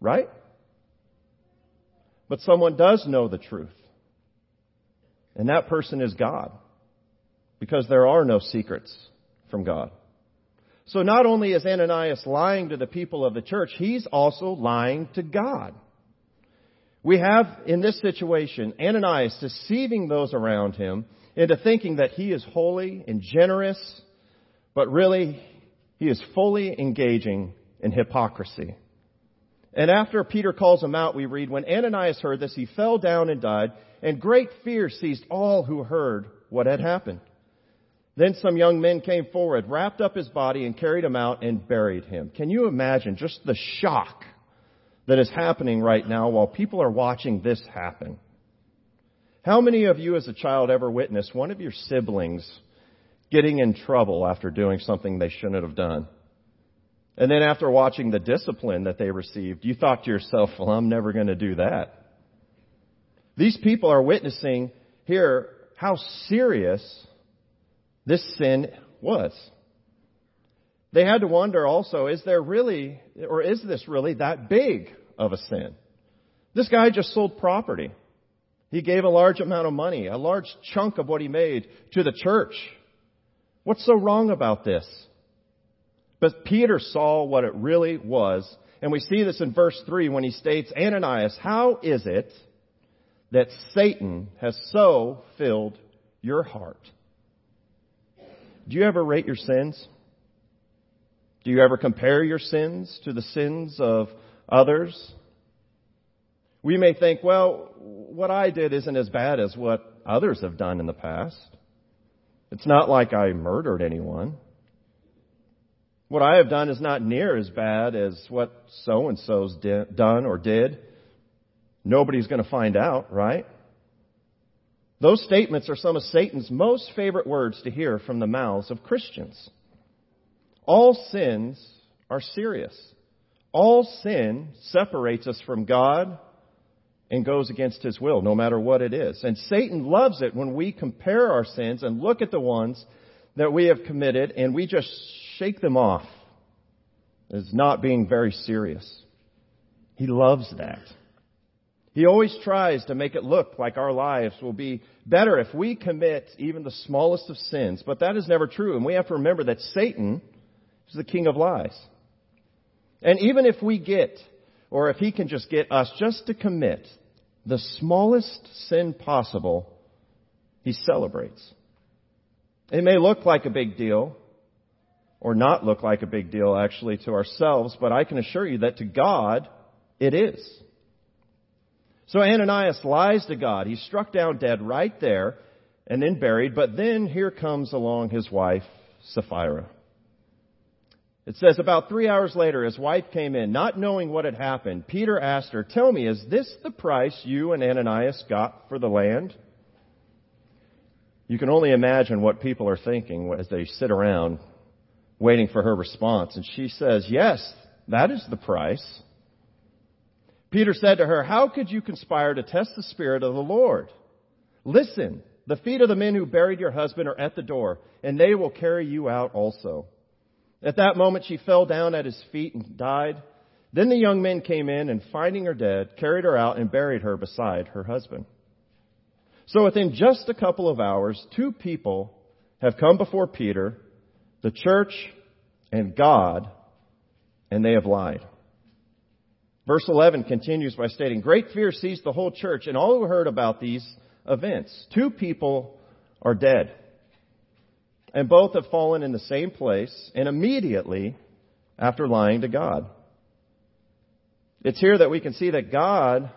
Right? 0.00 0.28
But 2.28 2.40
someone 2.40 2.76
does 2.76 3.04
know 3.08 3.26
the 3.26 3.38
truth. 3.38 3.68
And 5.34 5.48
that 5.48 5.68
person 5.68 6.00
is 6.00 6.14
God. 6.14 6.52
Because 7.58 7.88
there 7.88 8.06
are 8.06 8.24
no 8.24 8.38
secrets 8.38 8.94
from 9.50 9.64
God. 9.64 9.90
So 10.86 11.02
not 11.02 11.24
only 11.24 11.52
is 11.52 11.64
Ananias 11.64 12.22
lying 12.26 12.68
to 12.68 12.76
the 12.76 12.86
people 12.86 13.24
of 13.24 13.34
the 13.34 13.42
church, 13.42 13.70
he's 13.76 14.06
also 14.06 14.48
lying 14.50 15.08
to 15.14 15.22
God. 15.22 15.74
We 17.02 17.18
have 17.18 17.46
in 17.66 17.80
this 17.80 18.00
situation 18.00 18.74
Ananias 18.80 19.36
deceiving 19.40 20.08
those 20.08 20.34
around 20.34 20.74
him 20.76 21.06
into 21.36 21.56
thinking 21.56 21.96
that 21.96 22.12
he 22.12 22.32
is 22.32 22.44
holy 22.52 23.04
and 23.06 23.20
generous, 23.22 23.78
but 24.74 24.90
really 24.90 25.42
he 25.98 26.08
is 26.08 26.22
fully 26.34 26.78
engaging 26.78 27.54
in 27.80 27.92
hypocrisy. 27.92 28.74
And 29.72 29.90
after 29.90 30.22
Peter 30.22 30.52
calls 30.52 30.82
him 30.82 30.94
out, 30.94 31.16
we 31.16 31.26
read, 31.26 31.50
When 31.50 31.64
Ananias 31.64 32.20
heard 32.20 32.40
this, 32.40 32.54
he 32.54 32.66
fell 32.76 32.98
down 32.98 33.28
and 33.28 33.40
died, 33.40 33.72
and 34.02 34.20
great 34.20 34.48
fear 34.62 34.88
seized 34.88 35.24
all 35.30 35.64
who 35.64 35.82
heard 35.82 36.26
what 36.48 36.66
had 36.66 36.80
happened. 36.80 37.20
Then 38.16 38.34
some 38.34 38.56
young 38.56 38.80
men 38.80 39.00
came 39.00 39.26
forward, 39.26 39.68
wrapped 39.68 40.00
up 40.00 40.14
his 40.14 40.28
body, 40.28 40.66
and 40.66 40.76
carried 40.76 41.04
him 41.04 41.16
out 41.16 41.42
and 41.42 41.66
buried 41.66 42.04
him. 42.04 42.30
Can 42.34 42.48
you 42.48 42.68
imagine 42.68 43.16
just 43.16 43.44
the 43.44 43.56
shock 43.80 44.22
that 45.06 45.18
is 45.18 45.28
happening 45.30 45.80
right 45.80 46.06
now 46.06 46.28
while 46.28 46.46
people 46.46 46.80
are 46.80 46.90
watching 46.90 47.42
this 47.42 47.60
happen? 47.72 48.18
How 49.44 49.60
many 49.60 49.84
of 49.84 49.98
you 49.98 50.16
as 50.16 50.28
a 50.28 50.32
child 50.32 50.70
ever 50.70 50.90
witnessed 50.90 51.34
one 51.34 51.50
of 51.50 51.60
your 51.60 51.72
siblings 51.72 52.48
getting 53.30 53.58
in 53.58 53.74
trouble 53.74 54.26
after 54.26 54.50
doing 54.50 54.78
something 54.78 55.18
they 55.18 55.28
shouldn't 55.28 55.64
have 55.64 55.74
done? 55.74 56.06
And 57.16 57.30
then 57.30 57.42
after 57.42 57.70
watching 57.70 58.10
the 58.10 58.18
discipline 58.18 58.84
that 58.84 58.98
they 58.98 59.10
received, 59.10 59.64
you 59.64 59.74
thought 59.74 60.04
to 60.04 60.10
yourself, 60.10 60.50
well, 60.58 60.70
I'm 60.70 60.88
never 60.88 61.12
going 61.12 61.26
to 61.26 61.34
do 61.34 61.56
that. 61.56 61.94
These 63.36 63.58
people 63.58 63.90
are 63.90 64.02
witnessing 64.02 64.70
here 65.04 65.48
how 65.76 65.96
serious 66.28 67.06
this 68.06 68.22
sin 68.36 68.68
was. 69.00 69.32
They 70.92 71.04
had 71.04 71.22
to 71.22 71.26
wonder 71.26 71.66
also, 71.66 72.06
is 72.06 72.22
there 72.24 72.40
really, 72.40 73.00
or 73.28 73.42
is 73.42 73.62
this 73.62 73.88
really 73.88 74.14
that 74.14 74.48
big 74.48 74.90
of 75.18 75.32
a 75.32 75.36
sin? 75.36 75.74
This 76.54 76.68
guy 76.68 76.90
just 76.90 77.12
sold 77.12 77.38
property. 77.38 77.90
He 78.70 78.82
gave 78.82 79.04
a 79.04 79.08
large 79.08 79.40
amount 79.40 79.66
of 79.66 79.72
money, 79.72 80.06
a 80.06 80.16
large 80.16 80.46
chunk 80.72 80.98
of 80.98 81.08
what 81.08 81.20
he 81.20 81.28
made 81.28 81.68
to 81.92 82.02
the 82.02 82.12
church. 82.12 82.54
What's 83.64 83.84
so 83.84 83.94
wrong 83.94 84.30
about 84.30 84.64
this? 84.64 84.86
But 86.20 86.44
Peter 86.44 86.78
saw 86.78 87.24
what 87.24 87.44
it 87.44 87.54
really 87.54 87.96
was. 87.96 88.48
And 88.80 88.92
we 88.92 89.00
see 89.00 89.22
this 89.24 89.40
in 89.40 89.52
verse 89.52 89.80
3 89.86 90.08
when 90.10 90.24
he 90.24 90.30
states, 90.30 90.72
Ananias, 90.76 91.36
how 91.40 91.80
is 91.82 92.06
it 92.06 92.30
that 93.30 93.48
Satan 93.74 94.28
has 94.40 94.58
so 94.70 95.22
filled 95.38 95.78
your 96.20 96.42
heart? 96.42 96.78
Do 98.68 98.76
you 98.76 98.84
ever 98.84 99.04
rate 99.04 99.26
your 99.26 99.36
sins? 99.36 99.88
Do 101.44 101.50
you 101.50 101.60
ever 101.60 101.76
compare 101.76 102.24
your 102.24 102.38
sins 102.38 102.98
to 103.04 103.12
the 103.12 103.22
sins 103.22 103.76
of 103.78 104.08
others? 104.48 105.12
We 106.62 106.78
may 106.78 106.94
think, 106.94 107.22
well, 107.22 107.70
what 107.78 108.30
I 108.30 108.50
did 108.50 108.72
isn't 108.72 108.96
as 108.96 109.10
bad 109.10 109.38
as 109.38 109.54
what 109.54 109.84
others 110.06 110.40
have 110.40 110.56
done 110.56 110.80
in 110.80 110.86
the 110.86 110.94
past. 110.94 111.36
It's 112.50 112.66
not 112.66 112.88
like 112.88 113.12
I 113.12 113.32
murdered 113.32 113.82
anyone. 113.82 114.36
What 116.08 116.22
I 116.22 116.36
have 116.36 116.48
done 116.48 116.70
is 116.70 116.80
not 116.80 117.02
near 117.02 117.36
as 117.36 117.50
bad 117.50 117.94
as 117.94 118.24
what 118.30 118.52
so 118.84 119.08
and 119.08 119.18
so's 119.18 119.56
done 119.56 120.24
or 120.24 120.38
did. 120.38 120.78
Nobody's 121.84 122.28
going 122.28 122.42
to 122.42 122.48
find 122.48 122.76
out, 122.76 123.12
right? 123.12 123.46
Those 125.04 125.22
statements 125.22 125.68
are 125.68 125.76
some 125.76 125.96
of 125.96 126.02
Satan's 126.04 126.50
most 126.50 126.90
favorite 126.96 127.26
words 127.26 127.60
to 127.64 127.70
hear 127.70 127.98
from 127.98 128.20
the 128.20 128.26
mouths 128.26 128.70
of 128.70 128.82
Christians. 128.82 129.50
All 130.64 130.94
sins 131.10 131.62
are 132.08 132.22
serious. 132.22 132.74
All 133.52 133.84
sin 134.02 134.48
separates 134.70 135.26
us 135.26 135.38
from 135.44 135.66
God 135.66 136.18
and 137.10 137.22
goes 137.22 137.50
against 137.50 137.82
His 137.82 138.00
will, 138.00 138.22
no 138.22 138.34
matter 138.34 138.58
what 138.58 138.80
it 138.80 138.94
is. 138.94 139.22
And 139.22 139.36
Satan 139.36 139.84
loves 139.84 140.22
it 140.22 140.34
when 140.34 140.54
we 140.54 140.72
compare 140.72 141.32
our 141.32 141.44
sins 141.44 141.82
and 141.82 142.00
look 142.00 142.22
at 142.22 142.30
the 142.30 142.40
ones 142.40 142.82
that 143.36 143.52
we 143.52 143.66
have 143.66 143.84
committed 143.84 144.32
and 144.32 144.54
we 144.54 144.66
just 144.66 144.88
shake 145.36 145.60
them 145.60 145.76
off 145.76 146.06
as 147.30 147.52
not 147.52 147.82
being 147.82 148.08
very 148.08 148.32
serious. 148.32 149.02
He 149.96 150.06
loves 150.06 150.50
that. 150.56 150.80
He 151.94 152.06
always 152.06 152.36
tries 152.42 152.84
to 152.86 152.96
make 152.96 153.14
it 153.14 153.22
look 153.22 153.56
like 153.56 153.76
our 153.76 153.92
lives 153.92 154.34
will 154.42 154.52
be 154.52 154.82
better 155.06 155.38
if 155.38 155.54
we 155.54 155.76
commit 155.76 156.28
even 156.38 156.64
the 156.64 156.72
smallest 156.72 157.30
of 157.30 157.36
sins, 157.36 157.84
but 157.86 158.00
that 158.00 158.16
is 158.16 158.26
never 158.26 158.48
true. 158.48 158.76
And 158.76 158.84
we 158.84 158.94
have 158.94 159.06
to 159.08 159.14
remember 159.14 159.44
that 159.44 159.60
Satan 159.60 160.20
is 160.88 160.94
the 160.94 161.04
king 161.04 161.28
of 161.28 161.36
lies. 161.36 161.76
And 163.00 163.20
even 163.20 163.46
if 163.46 163.62
we 163.62 163.78
get, 163.78 164.18
or 164.70 164.90
if 164.90 164.96
he 164.96 165.12
can 165.12 165.28
just 165.28 165.48
get 165.48 165.70
us 165.70 165.88
just 165.96 166.26
to 166.26 166.34
commit 166.34 166.84
the 167.46 167.58
smallest 167.78 168.48
sin 168.68 168.92
possible, 168.92 169.72
he 170.62 170.72
celebrates. 170.72 171.48
It 172.72 172.82
may 172.82 172.98
look 172.98 173.24
like 173.24 173.44
a 173.44 173.50
big 173.50 173.76
deal, 173.76 174.16
or 175.20 175.36
not 175.36 175.64
look 175.64 175.84
like 175.84 176.02
a 176.02 176.06
big 176.06 176.32
deal 176.32 176.56
actually 176.56 176.96
to 176.98 177.12
ourselves, 177.12 177.76
but 177.80 177.92
I 177.92 178.02
can 178.02 178.18
assure 178.18 178.46
you 178.46 178.58
that 178.58 178.78
to 178.78 178.84
God, 178.84 179.48
it 180.00 180.12
is. 180.12 180.44
So 182.06 182.20
Ananias 182.20 182.80
lies 182.84 183.24
to 183.26 183.36
God. 183.36 183.66
He's 183.66 183.82
struck 183.82 184.12
down 184.12 184.38
dead 184.38 184.60
right 184.60 184.98
there 185.00 185.36
and 185.86 186.02
then 186.02 186.18
buried, 186.18 186.54
but 186.54 186.76
then 186.76 187.06
here 187.06 187.30
comes 187.30 187.72
along 187.72 188.10
his 188.10 188.30
wife, 188.30 188.62
Sapphira. 189.12 189.66
It 191.26 191.36
says 191.36 191.58
about 191.58 191.88
three 191.88 192.06
hours 192.06 192.36
later, 192.36 192.64
his 192.64 192.78
wife 192.78 193.04
came 193.12 193.34
in, 193.34 193.50
not 193.50 193.78
knowing 193.78 194.10
what 194.10 194.26
had 194.26 194.34
happened. 194.34 194.86
Peter 194.86 195.18
asked 195.18 195.52
her, 195.52 195.64
tell 195.64 195.90
me, 195.90 196.06
is 196.06 196.22
this 196.28 196.52
the 196.62 196.70
price 196.70 197.18
you 197.24 197.52
and 197.52 197.62
Ananias 197.62 198.22
got 198.28 198.68
for 198.68 198.78
the 198.78 198.88
land? 198.88 199.34
You 201.26 201.38
can 201.38 201.48
only 201.48 201.70
imagine 201.70 202.20
what 202.20 202.42
people 202.42 202.68
are 202.68 202.76
thinking 202.76 203.32
as 203.32 203.48
they 203.48 203.64
sit 203.64 203.90
around 203.90 204.38
waiting 205.18 205.48
for 205.48 205.62
her 205.62 205.74
response. 205.74 206.36
And 206.36 206.44
she 206.54 206.68
says, 206.68 207.06
yes, 207.08 207.54
that 207.88 208.10
is 208.10 208.22
the 208.28 208.36
price. 208.36 208.84
Peter 210.54 210.72
said 210.72 210.98
to 210.98 211.06
her, 211.06 211.24
How 211.24 211.48
could 211.48 211.68
you 211.68 211.82
conspire 211.82 212.32
to 212.32 212.44
test 212.44 212.70
the 212.76 212.84
Spirit 212.84 213.24
of 213.24 213.34
the 213.34 213.40
Lord? 213.40 213.88
Listen, 214.64 215.24
the 215.48 215.56
feet 215.56 215.80
of 215.80 215.88
the 215.88 215.96
men 215.96 216.14
who 216.14 216.24
buried 216.24 216.60
your 216.60 216.70
husband 216.70 217.08
are 217.08 217.18
at 217.18 217.34
the 217.34 217.42
door, 217.42 217.80
and 218.04 218.20
they 218.20 218.36
will 218.36 218.50
carry 218.50 218.86
you 218.86 219.08
out 219.08 219.34
also. 219.34 219.86
At 220.62 220.76
that 220.76 220.96
moment 220.96 221.24
she 221.24 221.38
fell 221.38 221.66
down 221.66 221.96
at 221.96 222.04
his 222.04 222.22
feet 222.30 222.54
and 222.54 222.76
died. 222.76 223.20
Then 223.72 223.88
the 223.88 223.96
young 223.96 224.22
men 224.22 224.42
came 224.42 224.68
in 224.68 224.90
and 224.90 225.02
finding 225.10 225.46
her 225.46 225.54
dead, 225.54 225.96
carried 225.98 226.22
her 226.22 226.36
out 226.38 226.56
and 226.56 226.70
buried 226.70 227.02
her 227.02 227.16
beside 227.16 227.66
her 227.68 227.82
husband. 227.82 228.24
So 229.46 229.64
within 229.64 229.92
just 229.92 230.28
a 230.28 230.34
couple 230.34 230.68
of 230.68 230.78
hours, 230.78 231.20
two 231.34 231.50
people 231.50 232.16
have 232.58 232.76
come 232.76 232.96
before 232.96 233.26
Peter, 233.26 233.76
the 234.42 234.52
church 234.52 234.94
and 235.72 235.96
God, 235.96 236.48
and 237.50 237.64
they 237.64 237.72
have 237.72 237.86
lied. 237.86 238.24
Verse 239.66 239.84
11 239.88 240.24
continues 240.24 240.74
by 240.74 240.88
stating, 240.88 241.20
Great 241.20 241.48
fear 241.54 241.72
seized 241.72 242.04
the 242.04 242.12
whole 242.12 242.30
church 242.30 242.66
and 242.66 242.76
all 242.76 242.98
who 242.98 243.04
heard 243.04 243.26
about 243.26 243.60
these 243.60 243.84
events. 244.28 244.86
Two 244.94 245.10
people 245.10 245.78
are 246.20 246.34
dead. 246.34 246.72
And 248.12 248.28
both 248.28 248.54
have 248.54 248.66
fallen 248.70 249.02
in 249.02 249.12
the 249.12 249.18
same 249.20 249.50
place 249.50 250.10
and 250.14 250.28
immediately 250.28 251.16
after 251.78 252.06
lying 252.06 252.42
to 252.42 252.48
God. 252.48 252.86
It's 254.62 254.80
here 254.80 254.96
that 254.98 255.10
we 255.10 255.20
can 255.20 255.32
see 255.32 255.50
that 255.50 255.72
God 255.72 256.30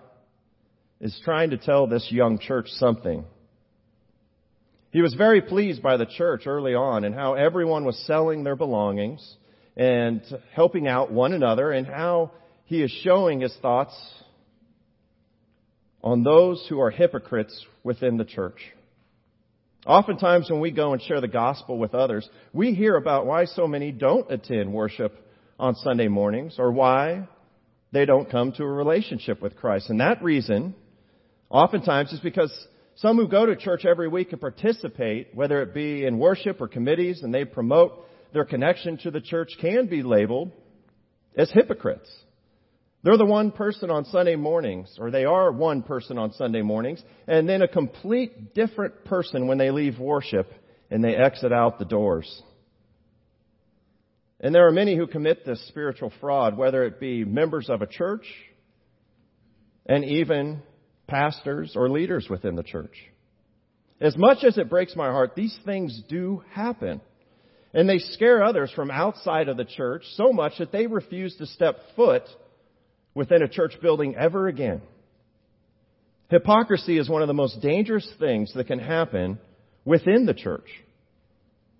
is 0.99 1.19
trying 1.23 1.51
to 1.51 1.57
tell 1.57 1.87
this 1.87 2.07
young 2.09 2.39
church 2.39 2.67
something. 2.71 3.23
He 4.91 5.01
was 5.01 5.13
very 5.13 5.41
pleased 5.41 5.83
by 5.83 5.97
the 5.97 6.05
church 6.05 6.47
early 6.47 6.73
on 6.73 7.03
and 7.03 7.13
how 7.13 7.33
everyone 7.35 7.85
was 7.85 7.97
selling 8.07 8.43
their 8.43 8.55
belongings 8.55 9.35
and 9.75 10.21
helping 10.53 10.87
out 10.87 11.11
one 11.11 11.33
another 11.33 11.71
and 11.71 11.85
how 11.85 12.31
he 12.67 12.83
is 12.83 12.91
showing 13.03 13.39
his 13.41 13.55
thoughts 13.61 13.95
on 16.03 16.23
those 16.23 16.65
who 16.69 16.79
are 16.81 16.91
hypocrites 16.91 17.65
within 17.83 18.17
the 18.17 18.25
church. 18.25 18.59
Oftentimes 19.85 20.49
when 20.49 20.59
we 20.59 20.71
go 20.71 20.91
and 20.91 21.01
share 21.01 21.21
the 21.21 21.29
gospel 21.29 21.77
with 21.77 21.95
others, 21.95 22.29
we 22.51 22.73
hear 22.73 22.97
about 22.97 23.25
why 23.25 23.45
so 23.45 23.67
many 23.67 23.93
don't 23.93 24.29
attend 24.29 24.73
worship 24.73 25.15
on 25.57 25.75
Sunday 25.75 26.09
mornings 26.09 26.55
or 26.59 26.73
why 26.73 27.29
they 27.93 28.03
don't 28.03 28.29
come 28.29 28.51
to 28.51 28.63
a 28.63 28.69
relationship 28.69 29.41
with 29.41 29.55
Christ. 29.55 29.89
And 29.89 30.01
that 30.01 30.21
reason, 30.21 30.75
oftentimes, 31.49 32.11
is 32.11 32.19
because 32.19 32.51
some 32.95 33.15
who 33.15 33.29
go 33.29 33.45
to 33.45 33.55
church 33.55 33.85
every 33.85 34.09
week 34.09 34.33
and 34.33 34.41
participate, 34.41 35.33
whether 35.33 35.61
it 35.61 35.73
be 35.73 36.05
in 36.05 36.19
worship 36.19 36.59
or 36.59 36.67
committees, 36.67 37.23
and 37.23 37.33
they 37.33 37.45
promote 37.45 38.05
their 38.33 38.43
connection 38.43 38.97
to 38.97 39.11
the 39.11 39.21
church, 39.21 39.51
can 39.61 39.87
be 39.87 40.03
labeled 40.03 40.51
as 41.37 41.49
hypocrites. 41.51 42.09
They're 43.07 43.15
the 43.15 43.23
one 43.23 43.51
person 43.51 43.89
on 43.89 44.03
Sunday 44.03 44.35
mornings, 44.35 44.97
or 44.99 45.11
they 45.11 45.23
are 45.23 45.49
one 45.49 45.81
person 45.81 46.17
on 46.17 46.33
Sunday 46.33 46.61
mornings, 46.61 47.01
and 47.25 47.47
then 47.47 47.61
a 47.61 47.67
complete 47.69 48.53
different 48.53 49.05
person 49.05 49.47
when 49.47 49.57
they 49.57 49.71
leave 49.71 49.97
worship 49.97 50.51
and 50.91 51.01
they 51.01 51.15
exit 51.15 51.53
out 51.53 51.79
the 51.79 51.85
doors. 51.85 52.43
And 54.41 54.53
there 54.53 54.67
are 54.67 54.73
many 54.73 54.97
who 54.97 55.07
commit 55.07 55.45
this 55.45 55.65
spiritual 55.69 56.11
fraud, 56.19 56.57
whether 56.57 56.83
it 56.83 56.99
be 56.99 57.23
members 57.23 57.69
of 57.69 57.81
a 57.81 57.87
church 57.87 58.25
and 59.85 60.03
even 60.03 60.61
pastors 61.07 61.77
or 61.77 61.89
leaders 61.89 62.27
within 62.29 62.55
the 62.55 62.63
church. 62.63 62.97
As 64.01 64.17
much 64.17 64.43
as 64.43 64.57
it 64.57 64.69
breaks 64.69 64.97
my 64.97 65.11
heart, 65.11 65.31
these 65.33 65.57
things 65.63 65.97
do 66.09 66.43
happen. 66.51 66.99
And 67.73 67.87
they 67.87 67.99
scare 67.99 68.43
others 68.43 68.69
from 68.75 68.91
outside 68.91 69.47
of 69.47 69.55
the 69.55 69.63
church 69.63 70.03
so 70.15 70.33
much 70.33 70.57
that 70.59 70.73
they 70.73 70.87
refuse 70.87 71.37
to 71.37 71.45
step 71.45 71.77
foot 71.95 72.23
within 73.17 73.41
a 73.41 73.47
church 73.47 73.73
building 73.81 74.15
ever 74.15 74.47
again. 74.47 74.79
Hypocrisy 76.29 76.99
is 76.99 77.09
one 77.09 77.23
of 77.23 77.27
the 77.27 77.33
most 77.33 77.59
dangerous 77.61 78.07
things 78.19 78.53
that 78.53 78.67
can 78.67 78.77
happen 78.77 79.39
within 79.83 80.27
the 80.27 80.35
church, 80.35 80.67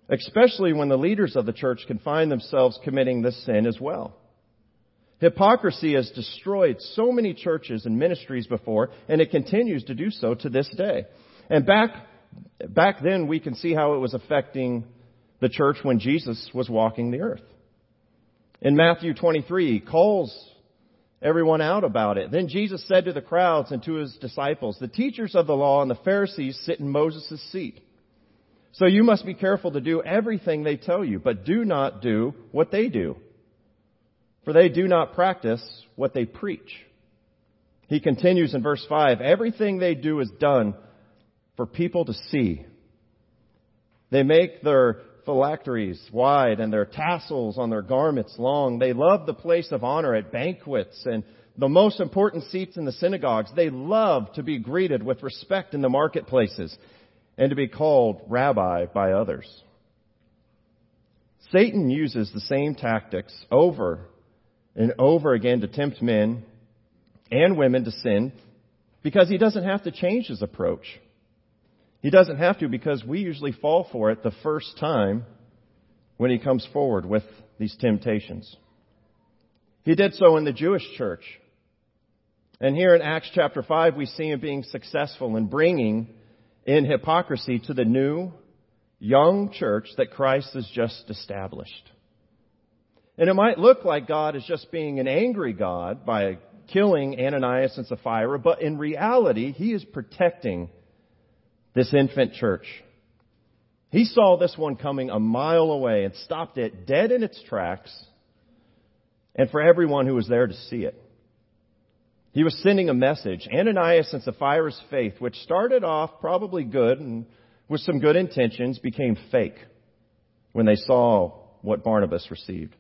especially 0.10 0.74
when 0.74 0.90
the 0.90 0.98
leaders 0.98 1.36
of 1.36 1.46
the 1.46 1.54
church 1.54 1.82
can 1.86 2.00
find 2.00 2.32
themselves 2.32 2.80
committing 2.84 3.22
this 3.22 3.46
sin 3.46 3.68
as 3.68 3.80
well. 3.80 4.16
Hypocrisy 5.20 5.94
has 5.94 6.10
destroyed 6.10 6.78
so 6.96 7.12
many 7.12 7.36
churches 7.36 7.86
and 7.86 8.00
ministries 8.00 8.48
before, 8.48 8.90
and 9.08 9.22
it 9.22 9.30
continues 9.30 9.84
to 9.84 9.94
do 9.94 10.10
so 10.10 10.34
to 10.34 10.50
this 10.50 10.70
day. 10.76 11.06
And 11.52 11.68
back, 11.68 11.92
back 12.68 12.98
then 13.04 13.28
we 13.28 13.40
can 13.40 13.54
see 13.54 13.76
how 13.76 13.94
it 13.94 14.00
was 14.00 14.16
affecting 14.16 14.86
the 15.40 15.50
church 15.50 15.78
when 15.84 16.00
Jesus 16.00 16.50
was 16.52 16.68
walking 16.68 17.12
the 17.12 17.22
earth. 17.22 17.44
In 18.60 18.76
Matthew 18.76 19.14
23, 19.14 19.74
he 19.74 19.80
calls 19.80 20.34
everyone 21.22 21.62
out 21.62 21.84
about 21.84 22.18
it. 22.18 22.32
Then 22.32 22.48
Jesus 22.48 22.86
said 22.88 23.06
to 23.06 23.14
the 23.14 23.22
crowds 23.22 23.72
and 23.72 23.84
to 23.84 23.96
his 23.96 24.16
disciples, 24.18 24.78
The 24.80 24.88
teachers 24.88 25.36
of 25.36 25.48
the 25.48 25.56
law 25.56 25.82
and 25.82 25.90
the 25.90 25.96
Pharisees 25.96 26.60
sit 26.64 26.80
in 26.80 26.90
Moses' 26.90 27.42
seat. 27.52 27.80
So 28.74 28.86
you 28.86 29.04
must 29.04 29.26
be 29.26 29.34
careful 29.34 29.72
to 29.72 29.82
do 29.82 30.04
everything 30.04 30.64
they 30.64 30.78
tell 30.78 31.04
you, 31.04 31.20
but 31.20 31.46
do 31.46 31.66
not 31.66 32.02
do 32.02 32.36
what 32.52 32.72
they 32.72 32.90
do. 32.90 33.18
For 34.46 34.54
they 34.54 34.70
do 34.70 34.88
not 34.88 35.14
practice 35.14 35.62
what 35.96 36.14
they 36.14 36.26
preach. 36.26 36.76
He 37.88 38.00
continues 38.00 38.54
in 38.54 38.62
verse 38.62 38.86
5, 38.88 39.22
everything 39.22 39.80
they 39.80 39.96
do 39.96 40.20
is 40.20 40.30
done 40.40 40.76
for 41.56 41.66
people 41.66 42.06
to 42.06 42.14
see. 42.30 42.66
They 44.12 44.24
make 44.24 44.62
their 44.62 45.02
phylacteries 45.28 46.02
wide 46.14 46.62
and 46.62 46.72
their 46.72 46.86
tassels 46.86 47.58
on 47.58 47.70
their 47.70 47.82
garments 47.82 48.34
long. 48.40 48.80
They 48.80 48.94
love 48.94 49.26
the 49.26 49.34
place 49.34 49.72
of 49.74 49.84
honor 49.84 50.16
at 50.16 50.32
banquets 50.32 51.06
and 51.06 51.24
the 51.58 51.68
most 51.68 52.00
important 52.00 52.46
seats 52.46 52.78
in 52.78 52.86
the 52.86 52.94
synagogues. 52.94 53.52
They 53.54 53.70
love 53.70 54.32
to 54.34 54.44
be 54.44 54.58
greeted 54.58 55.04
with 55.04 55.22
respect 55.22 55.74
in 55.74 55.82
the 55.82 55.90
marketplaces 55.90 56.76
and 57.38 57.50
to 57.50 57.58
be 57.58 57.68
called 57.68 58.22
rabbi 58.30 58.86
by 58.86 59.12
others. 59.12 59.46
Satan 61.52 61.90
uses 61.90 62.32
the 62.34 62.40
same 62.40 62.74
tactics 62.74 63.34
over 63.52 64.06
and 64.78 64.94
over 64.98 65.34
again 65.34 65.60
to 65.60 65.68
tempt 65.68 66.02
men 66.02 66.46
and 67.32 67.58
women 67.58 67.84
to 67.84 67.92
sin 67.92 68.32
because 69.04 69.28
he 69.28 69.38
doesn't 69.38 69.66
have 69.66 69.84
to 69.84 69.92
change 69.92 70.28
his 70.28 70.42
approach. 70.42 70.86
He 72.02 72.10
doesn't 72.10 72.38
have 72.38 72.60
to 72.60 72.70
because 72.70 73.04
we 73.04 73.20
usually 73.20 73.52
fall 73.52 73.88
for 73.92 74.12
it 74.12 74.24
the 74.24 74.34
first 74.44 74.78
time 74.80 75.26
when 76.18 76.32
he 76.32 76.40
comes 76.40 76.68
forward 76.72 77.06
with 77.06 77.24
these 77.60 77.76
temptations. 77.80 78.56
He 79.84 79.96
did 79.96 80.14
so 80.14 80.38
in 80.38 80.44
the 80.44 80.54
Jewish 80.54 80.84
church. 80.98 81.24
And 82.60 82.76
here 82.76 82.96
in 82.96 83.02
Acts 83.02 83.30
chapter 83.34 83.64
5, 83.64 83.96
we 83.96 84.06
see 84.06 84.30
him 84.30 84.40
being 84.40 84.64
successful 84.64 85.38
in 85.38 85.46
bringing 85.48 86.10
in 86.66 86.86
hypocrisy 86.86 87.60
to 87.60 87.74
the 87.74 87.86
new, 87.86 88.32
young 89.00 89.52
church 89.52 89.88
that 89.98 90.12
Christ 90.12 90.54
has 90.54 90.68
just 90.74 91.10
established. 91.10 91.92
And 93.18 93.30
it 93.30 93.34
might 93.34 93.58
look 93.58 93.86
like 93.86 94.08
God 94.08 94.36
is 94.36 94.44
just 94.48 94.72
being 94.72 95.00
an 95.00 95.08
angry 95.08 95.54
God 95.54 96.06
by 96.06 96.38
killing 96.72 97.20
Ananias 97.20 97.78
and 97.78 97.88
Sapphira, 97.88 98.38
but 98.40 98.62
in 98.62 98.78
reality, 98.78 99.54
he 99.54 99.74
is 99.74 99.84
protecting 99.86 100.70
this 101.78 101.94
infant 101.94 102.34
church. 102.34 102.66
He 103.92 104.04
saw 104.04 104.36
this 104.36 104.56
one 104.58 104.78
coming 104.78 105.12
a 105.12 105.20
mile 105.20 105.72
away 105.72 106.06
and 106.06 106.16
stopped 106.16 106.58
it 106.58 106.88
dead 106.88 107.12
in 107.12 107.22
its 107.22 107.42
tracks, 107.44 107.96
and 109.36 109.48
for 109.52 109.62
everyone 109.62 110.08
who 110.08 110.16
was 110.16 110.28
there 110.28 110.48
to 110.48 110.54
see 110.54 110.78
it. 110.78 111.00
He 112.32 112.44
was 112.44 112.60
sending 112.64 112.90
a 112.90 112.96
message. 112.96 113.48
Ananias 113.54 114.12
and 114.12 114.24
Sapphira's 114.24 114.82
faith, 114.90 115.14
which 115.20 115.36
started 115.36 115.84
off 115.84 116.20
probably 116.20 116.64
good 116.64 117.00
and 117.00 117.28
with 117.70 117.82
some 117.82 118.00
good 118.00 118.16
intentions, 118.16 118.80
became 118.80 119.16
fake 119.32 119.58
when 120.54 120.66
they 120.66 120.76
saw 120.76 121.32
what 121.62 121.84
Barnabas 121.84 122.28
received. 122.32 122.76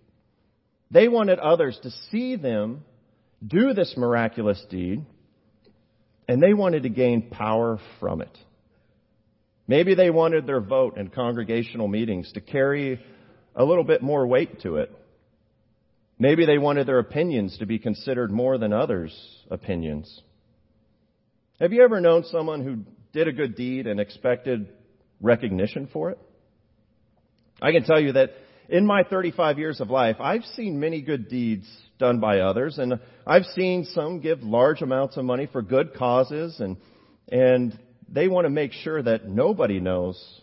They 0.89 1.08
wanted 1.08 1.38
others 1.38 1.80
to 1.84 1.92
see 2.10 2.36
them 2.36 2.84
do 3.46 3.74
this 3.74 3.94
miraculous 3.96 4.63
deed, 4.72 5.06
and 6.27 6.42
they 6.42 6.56
wanted 6.56 6.84
to 6.84 6.89
gain 6.89 7.30
power 7.30 7.80
from 8.00 8.22
it. 8.22 8.36
Maybe 9.68 9.96
they 9.96 10.10
wanted 10.10 10.48
their 10.48 10.62
vote 10.62 10.98
in 10.98 11.10
congregational 11.10 11.88
meetings 11.88 12.32
to 12.34 12.42
carry 12.42 13.00
a 13.56 13.66
little 13.66 13.84
bit 13.84 14.02
more 14.02 14.26
weight 14.26 14.62
to 14.62 14.78
it. 14.78 14.92
Maybe 16.20 16.46
they 16.46 16.58
wanted 16.58 16.88
their 16.88 17.00
opinions 17.00 17.58
to 17.60 17.66
be 17.66 17.78
considered 17.78 18.32
more 18.32 18.58
than 18.58 18.74
others' 18.74 19.16
opinions. 19.52 20.22
Have 21.60 21.74
you 21.74 21.84
ever 21.84 22.00
known 22.00 22.24
someone 22.24 22.64
who 22.64 22.80
did 23.14 23.28
a 23.28 23.34
good 23.34 23.56
deed 23.56 23.88
and 23.88 24.00
expected 24.00 24.70
recognition 25.22 25.90
for 25.92 26.12
it? 26.12 26.20
I 27.62 27.72
can 27.72 27.84
tell 27.84 28.00
you 28.00 28.14
that 28.14 28.32
in 28.70 28.86
my 28.86 29.04
35 29.04 29.60
years 29.60 29.82
of 29.82 29.90
life, 29.90 30.18
I've 30.20 30.44
seen 30.56 30.80
many 30.80 31.02
good 31.02 31.28
deeds 31.28 31.68
done 32.00 32.20
by 32.20 32.40
others, 32.40 32.77
and 32.77 33.00
I've 33.25 33.46
seen 33.56 33.86
some 33.86 34.20
give 34.20 34.44
large 34.44 34.82
amounts 34.82 35.18
of 35.18 35.25
money 35.25 35.48
for 35.51 35.62
good 35.62 35.94
causes, 35.96 36.60
and, 36.60 36.77
and 37.30 37.77
they 38.09 38.27
want 38.27 38.46
to 38.46 38.50
make 38.50 38.72
sure 38.72 39.01
that 39.01 39.27
nobody 39.27 39.79
knows 39.79 40.41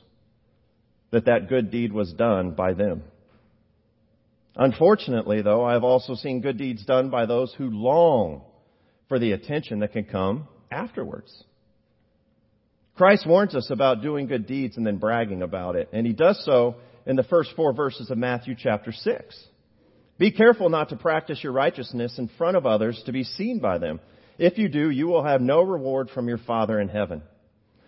that 1.10 1.26
that 1.26 1.48
good 1.48 1.70
deed 1.70 1.92
was 1.92 2.12
done 2.12 2.52
by 2.52 2.74
them. 2.74 3.02
Unfortunately, 4.56 5.42
though, 5.42 5.64
I've 5.64 5.84
also 5.84 6.14
seen 6.14 6.40
good 6.40 6.58
deeds 6.58 6.84
done 6.84 7.10
by 7.10 7.26
those 7.26 7.52
who 7.54 7.70
long 7.70 8.42
for 9.08 9.18
the 9.18 9.32
attention 9.32 9.80
that 9.80 9.92
can 9.92 10.04
come 10.04 10.48
afterwards. 10.70 11.44
Christ 12.96 13.26
warns 13.26 13.54
us 13.56 13.70
about 13.70 14.02
doing 14.02 14.28
good 14.28 14.46
deeds 14.46 14.76
and 14.76 14.86
then 14.86 14.98
bragging 14.98 15.42
about 15.42 15.74
it, 15.74 15.88
and 15.92 16.06
he 16.06 16.12
does 16.12 16.40
so 16.44 16.76
in 17.06 17.16
the 17.16 17.24
first 17.24 17.50
four 17.56 17.72
verses 17.72 18.10
of 18.10 18.18
Matthew 18.18 18.54
chapter 18.56 18.92
6. 18.92 19.44
Be 20.16 20.30
careful 20.30 20.68
not 20.68 20.90
to 20.90 20.96
practice 20.96 21.42
your 21.42 21.52
righteousness 21.52 22.18
in 22.18 22.30
front 22.38 22.56
of 22.56 22.66
others 22.66 23.02
to 23.06 23.12
be 23.12 23.24
seen 23.24 23.58
by 23.58 23.78
them. 23.78 23.98
If 24.38 24.58
you 24.58 24.68
do, 24.68 24.90
you 24.90 25.08
will 25.08 25.24
have 25.24 25.40
no 25.40 25.62
reward 25.62 26.10
from 26.10 26.28
your 26.28 26.38
Father 26.38 26.78
in 26.78 26.88
heaven. 26.88 27.22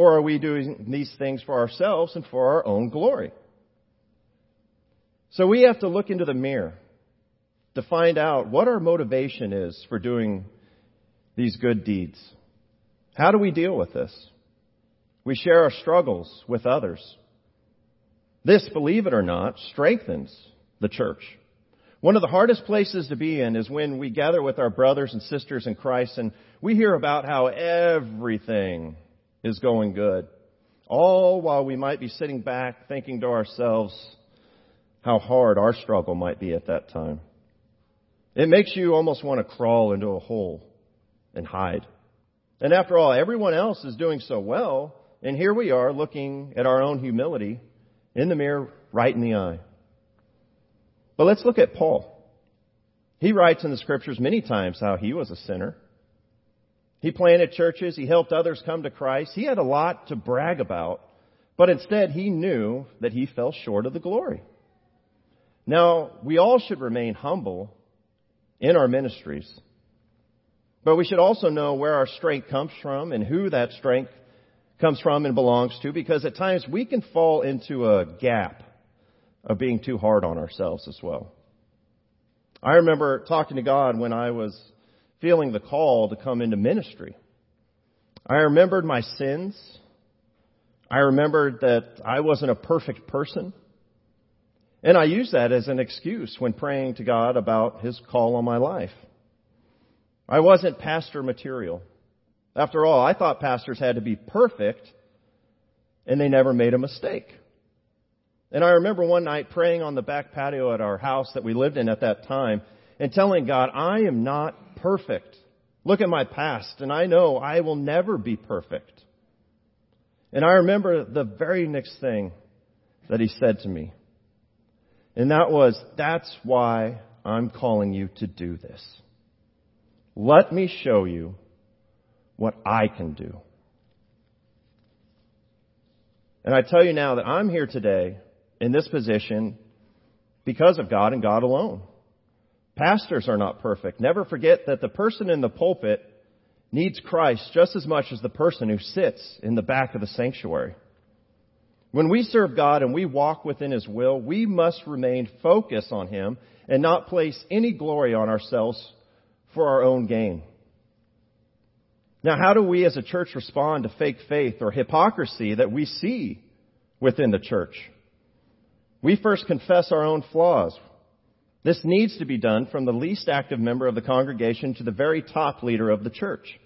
Or 0.00 0.14
are 0.14 0.22
we 0.22 0.38
doing 0.38 0.86
these 0.88 1.14
things 1.18 1.42
for 1.42 1.58
ourselves 1.58 2.16
and 2.16 2.24
for 2.24 2.54
our 2.54 2.66
own 2.66 2.88
glory? 2.88 3.32
So 5.32 5.46
we 5.46 5.64
have 5.64 5.80
to 5.80 5.88
look 5.88 6.08
into 6.08 6.24
the 6.24 6.32
mirror 6.32 6.72
to 7.74 7.82
find 7.82 8.16
out 8.16 8.48
what 8.48 8.66
our 8.66 8.80
motivation 8.80 9.52
is 9.52 9.84
for 9.90 9.98
doing 9.98 10.46
these 11.36 11.54
good 11.56 11.84
deeds. 11.84 12.18
How 13.14 13.30
do 13.30 13.36
we 13.36 13.50
deal 13.50 13.76
with 13.76 13.92
this? 13.92 14.10
We 15.24 15.34
share 15.34 15.64
our 15.64 15.70
struggles 15.70 16.44
with 16.48 16.64
others. 16.64 17.02
This, 18.42 18.66
believe 18.72 19.06
it 19.06 19.12
or 19.12 19.20
not, 19.20 19.58
strengthens 19.72 20.34
the 20.80 20.88
church. 20.88 21.22
One 22.00 22.16
of 22.16 22.22
the 22.22 22.28
hardest 22.28 22.64
places 22.64 23.08
to 23.08 23.16
be 23.16 23.38
in 23.38 23.54
is 23.54 23.68
when 23.68 23.98
we 23.98 24.08
gather 24.08 24.40
with 24.40 24.58
our 24.58 24.70
brothers 24.70 25.12
and 25.12 25.20
sisters 25.20 25.66
in 25.66 25.74
Christ 25.74 26.16
and 26.16 26.32
we 26.62 26.74
hear 26.74 26.94
about 26.94 27.26
how 27.26 27.48
everything 27.48 28.96
is 29.42 29.58
going 29.58 29.92
good. 29.92 30.26
All 30.86 31.40
while 31.40 31.64
we 31.64 31.76
might 31.76 32.00
be 32.00 32.08
sitting 32.08 32.40
back 32.40 32.88
thinking 32.88 33.20
to 33.20 33.26
ourselves 33.28 33.94
how 35.02 35.18
hard 35.18 35.58
our 35.58 35.74
struggle 35.74 36.14
might 36.14 36.40
be 36.40 36.52
at 36.52 36.66
that 36.66 36.90
time. 36.90 37.20
It 38.34 38.48
makes 38.48 38.76
you 38.76 38.94
almost 38.94 39.24
want 39.24 39.38
to 39.38 39.56
crawl 39.56 39.92
into 39.92 40.08
a 40.08 40.18
hole 40.18 40.66
and 41.34 41.46
hide. 41.46 41.86
And 42.60 42.72
after 42.72 42.98
all, 42.98 43.12
everyone 43.12 43.54
else 43.54 43.82
is 43.84 43.96
doing 43.96 44.20
so 44.20 44.38
well, 44.40 44.94
and 45.22 45.36
here 45.36 45.54
we 45.54 45.70
are 45.70 45.92
looking 45.92 46.54
at 46.56 46.66
our 46.66 46.82
own 46.82 46.98
humility 46.98 47.60
in 48.14 48.28
the 48.28 48.36
mirror 48.36 48.68
right 48.92 49.14
in 49.14 49.20
the 49.20 49.34
eye. 49.34 49.60
But 51.16 51.24
let's 51.24 51.44
look 51.44 51.58
at 51.58 51.74
Paul. 51.74 52.16
He 53.18 53.32
writes 53.32 53.64
in 53.64 53.70
the 53.70 53.76
scriptures 53.76 54.18
many 54.18 54.40
times 54.40 54.78
how 54.80 54.96
he 54.96 55.12
was 55.12 55.30
a 55.30 55.36
sinner. 55.36 55.76
He 57.00 57.10
planted 57.10 57.52
churches. 57.52 57.96
He 57.96 58.06
helped 58.06 58.32
others 58.32 58.62
come 58.64 58.82
to 58.82 58.90
Christ. 58.90 59.32
He 59.34 59.44
had 59.44 59.58
a 59.58 59.62
lot 59.62 60.08
to 60.08 60.16
brag 60.16 60.60
about, 60.60 61.00
but 61.56 61.70
instead 61.70 62.10
he 62.10 62.30
knew 62.30 62.86
that 63.00 63.12
he 63.12 63.26
fell 63.26 63.52
short 63.52 63.86
of 63.86 63.92
the 63.92 64.00
glory. 64.00 64.42
Now, 65.66 66.12
we 66.22 66.38
all 66.38 66.58
should 66.58 66.80
remain 66.80 67.14
humble 67.14 67.74
in 68.60 68.76
our 68.76 68.88
ministries. 68.88 69.50
But 70.84 70.96
we 70.96 71.04
should 71.04 71.18
also 71.18 71.48
know 71.48 71.74
where 71.74 71.94
our 71.94 72.06
strength 72.06 72.48
comes 72.48 72.70
from 72.82 73.12
and 73.12 73.24
who 73.24 73.50
that 73.50 73.72
strength 73.72 74.10
comes 74.80 75.00
from 75.00 75.26
and 75.26 75.34
belongs 75.34 75.78
to 75.82 75.92
because 75.92 76.24
at 76.24 76.36
times 76.36 76.66
we 76.70 76.86
can 76.86 77.02
fall 77.12 77.42
into 77.42 77.86
a 77.86 78.06
gap 78.06 78.62
of 79.44 79.58
being 79.58 79.80
too 79.80 79.98
hard 79.98 80.24
on 80.24 80.38
ourselves 80.38 80.88
as 80.88 80.98
well. 81.02 81.32
I 82.62 82.74
remember 82.74 83.24
talking 83.26 83.56
to 83.56 83.62
God 83.62 83.98
when 83.98 84.12
I 84.12 84.30
was 84.30 84.58
feeling 85.20 85.52
the 85.52 85.60
call 85.60 86.08
to 86.08 86.16
come 86.16 86.40
into 86.40 86.56
ministry. 86.56 87.16
I 88.26 88.36
remembered 88.36 88.84
my 88.84 89.00
sins. 89.00 89.56
I 90.90 90.98
remembered 90.98 91.60
that 91.60 92.00
I 92.04 92.20
wasn't 92.20 92.50
a 92.50 92.56
perfect 92.56 93.06
person. 93.06 93.52
And 94.82 94.96
I 94.96 95.04
used 95.04 95.32
that 95.32 95.52
as 95.52 95.68
an 95.68 95.78
excuse 95.78 96.36
when 96.38 96.52
praying 96.52 96.94
to 96.94 97.04
God 97.04 97.36
about 97.36 97.82
His 97.82 98.00
call 98.10 98.36
on 98.36 98.44
my 98.44 98.56
life. 98.56 98.90
I 100.28 100.40
wasn't 100.40 100.78
pastor 100.78 101.22
material. 101.22 101.82
After 102.56 102.86
all, 102.86 103.04
I 103.04 103.14
thought 103.14 103.40
pastors 103.40 103.78
had 103.78 103.96
to 103.96 104.00
be 104.00 104.16
perfect 104.16 104.86
and 106.06 106.20
they 106.20 106.28
never 106.28 106.52
made 106.52 106.74
a 106.74 106.78
mistake. 106.78 107.26
And 108.52 108.64
I 108.64 108.70
remember 108.70 109.04
one 109.04 109.24
night 109.24 109.50
praying 109.50 109.82
on 109.82 109.94
the 109.94 110.02
back 110.02 110.32
patio 110.32 110.72
at 110.72 110.80
our 110.80 110.98
house 110.98 111.30
that 111.34 111.44
we 111.44 111.54
lived 111.54 111.76
in 111.76 111.88
at 111.88 112.00
that 112.00 112.26
time 112.26 112.62
and 113.00 113.10
telling 113.10 113.46
God, 113.46 113.70
I 113.74 114.00
am 114.00 114.22
not 114.22 114.76
perfect. 114.76 115.34
Look 115.84 116.02
at 116.02 116.08
my 116.08 116.24
past 116.24 116.80
and 116.80 116.92
I 116.92 117.06
know 117.06 117.38
I 117.38 117.60
will 117.60 117.74
never 117.74 118.18
be 118.18 118.36
perfect. 118.36 119.02
And 120.32 120.44
I 120.44 120.52
remember 120.52 121.04
the 121.04 121.24
very 121.24 121.66
next 121.66 121.98
thing 122.00 122.30
that 123.08 123.18
he 123.18 123.28
said 123.28 123.60
to 123.60 123.68
me. 123.68 123.92
And 125.16 125.30
that 125.30 125.50
was, 125.50 125.82
that's 125.96 126.30
why 126.44 127.00
I'm 127.24 127.48
calling 127.48 127.94
you 127.94 128.10
to 128.16 128.26
do 128.26 128.58
this. 128.58 128.84
Let 130.14 130.52
me 130.52 130.72
show 130.84 131.04
you 131.04 131.34
what 132.36 132.54
I 132.66 132.86
can 132.86 133.14
do. 133.14 133.40
And 136.44 136.54
I 136.54 136.60
tell 136.60 136.84
you 136.84 136.92
now 136.92 137.14
that 137.14 137.26
I'm 137.26 137.48
here 137.48 137.66
today 137.66 138.18
in 138.60 138.72
this 138.72 138.88
position 138.88 139.56
because 140.44 140.78
of 140.78 140.90
God 140.90 141.14
and 141.14 141.22
God 141.22 141.42
alone. 141.42 141.82
Pastors 142.80 143.28
are 143.28 143.36
not 143.36 143.60
perfect. 143.60 144.00
Never 144.00 144.24
forget 144.24 144.60
that 144.66 144.80
the 144.80 144.88
person 144.88 145.28
in 145.28 145.42
the 145.42 145.50
pulpit 145.50 146.02
needs 146.72 146.98
Christ 146.98 147.50
just 147.52 147.76
as 147.76 147.86
much 147.86 148.06
as 148.10 148.22
the 148.22 148.30
person 148.30 148.70
who 148.70 148.78
sits 148.78 149.38
in 149.42 149.54
the 149.54 149.60
back 149.60 149.94
of 149.94 150.00
the 150.00 150.06
sanctuary. 150.06 150.74
When 151.90 152.08
we 152.08 152.22
serve 152.22 152.56
God 152.56 152.82
and 152.82 152.94
we 152.94 153.04
walk 153.04 153.44
within 153.44 153.70
His 153.70 153.86
will, 153.86 154.18
we 154.18 154.46
must 154.46 154.80
remain 154.86 155.28
focused 155.42 155.92
on 155.92 156.08
Him 156.08 156.38
and 156.70 156.80
not 156.80 157.08
place 157.08 157.38
any 157.50 157.72
glory 157.72 158.14
on 158.14 158.30
ourselves 158.30 158.82
for 159.52 159.68
our 159.68 159.82
own 159.82 160.06
gain. 160.06 160.42
Now, 162.22 162.38
how 162.38 162.54
do 162.54 162.62
we 162.62 162.86
as 162.86 162.96
a 162.96 163.02
church 163.02 163.34
respond 163.34 163.82
to 163.82 163.92
fake 163.98 164.20
faith 164.26 164.62
or 164.62 164.70
hypocrisy 164.70 165.56
that 165.56 165.70
we 165.70 165.84
see 165.84 166.42
within 166.98 167.30
the 167.30 167.40
church? 167.40 167.74
We 169.02 169.16
first 169.16 169.46
confess 169.46 169.92
our 169.92 170.02
own 170.02 170.24
flaws. 170.32 170.74
This 171.62 171.80
needs 171.84 172.16
to 172.18 172.24
be 172.24 172.38
done 172.38 172.66
from 172.66 172.84
the 172.84 172.92
least 172.92 173.28
active 173.28 173.60
member 173.60 173.86
of 173.86 173.94
the 173.94 174.02
congregation 174.02 174.74
to 174.74 174.82
the 174.82 174.90
very 174.90 175.22
top 175.22 175.62
leader 175.62 175.90
of 175.90 176.04
the 176.04 176.10
church. 176.10 176.58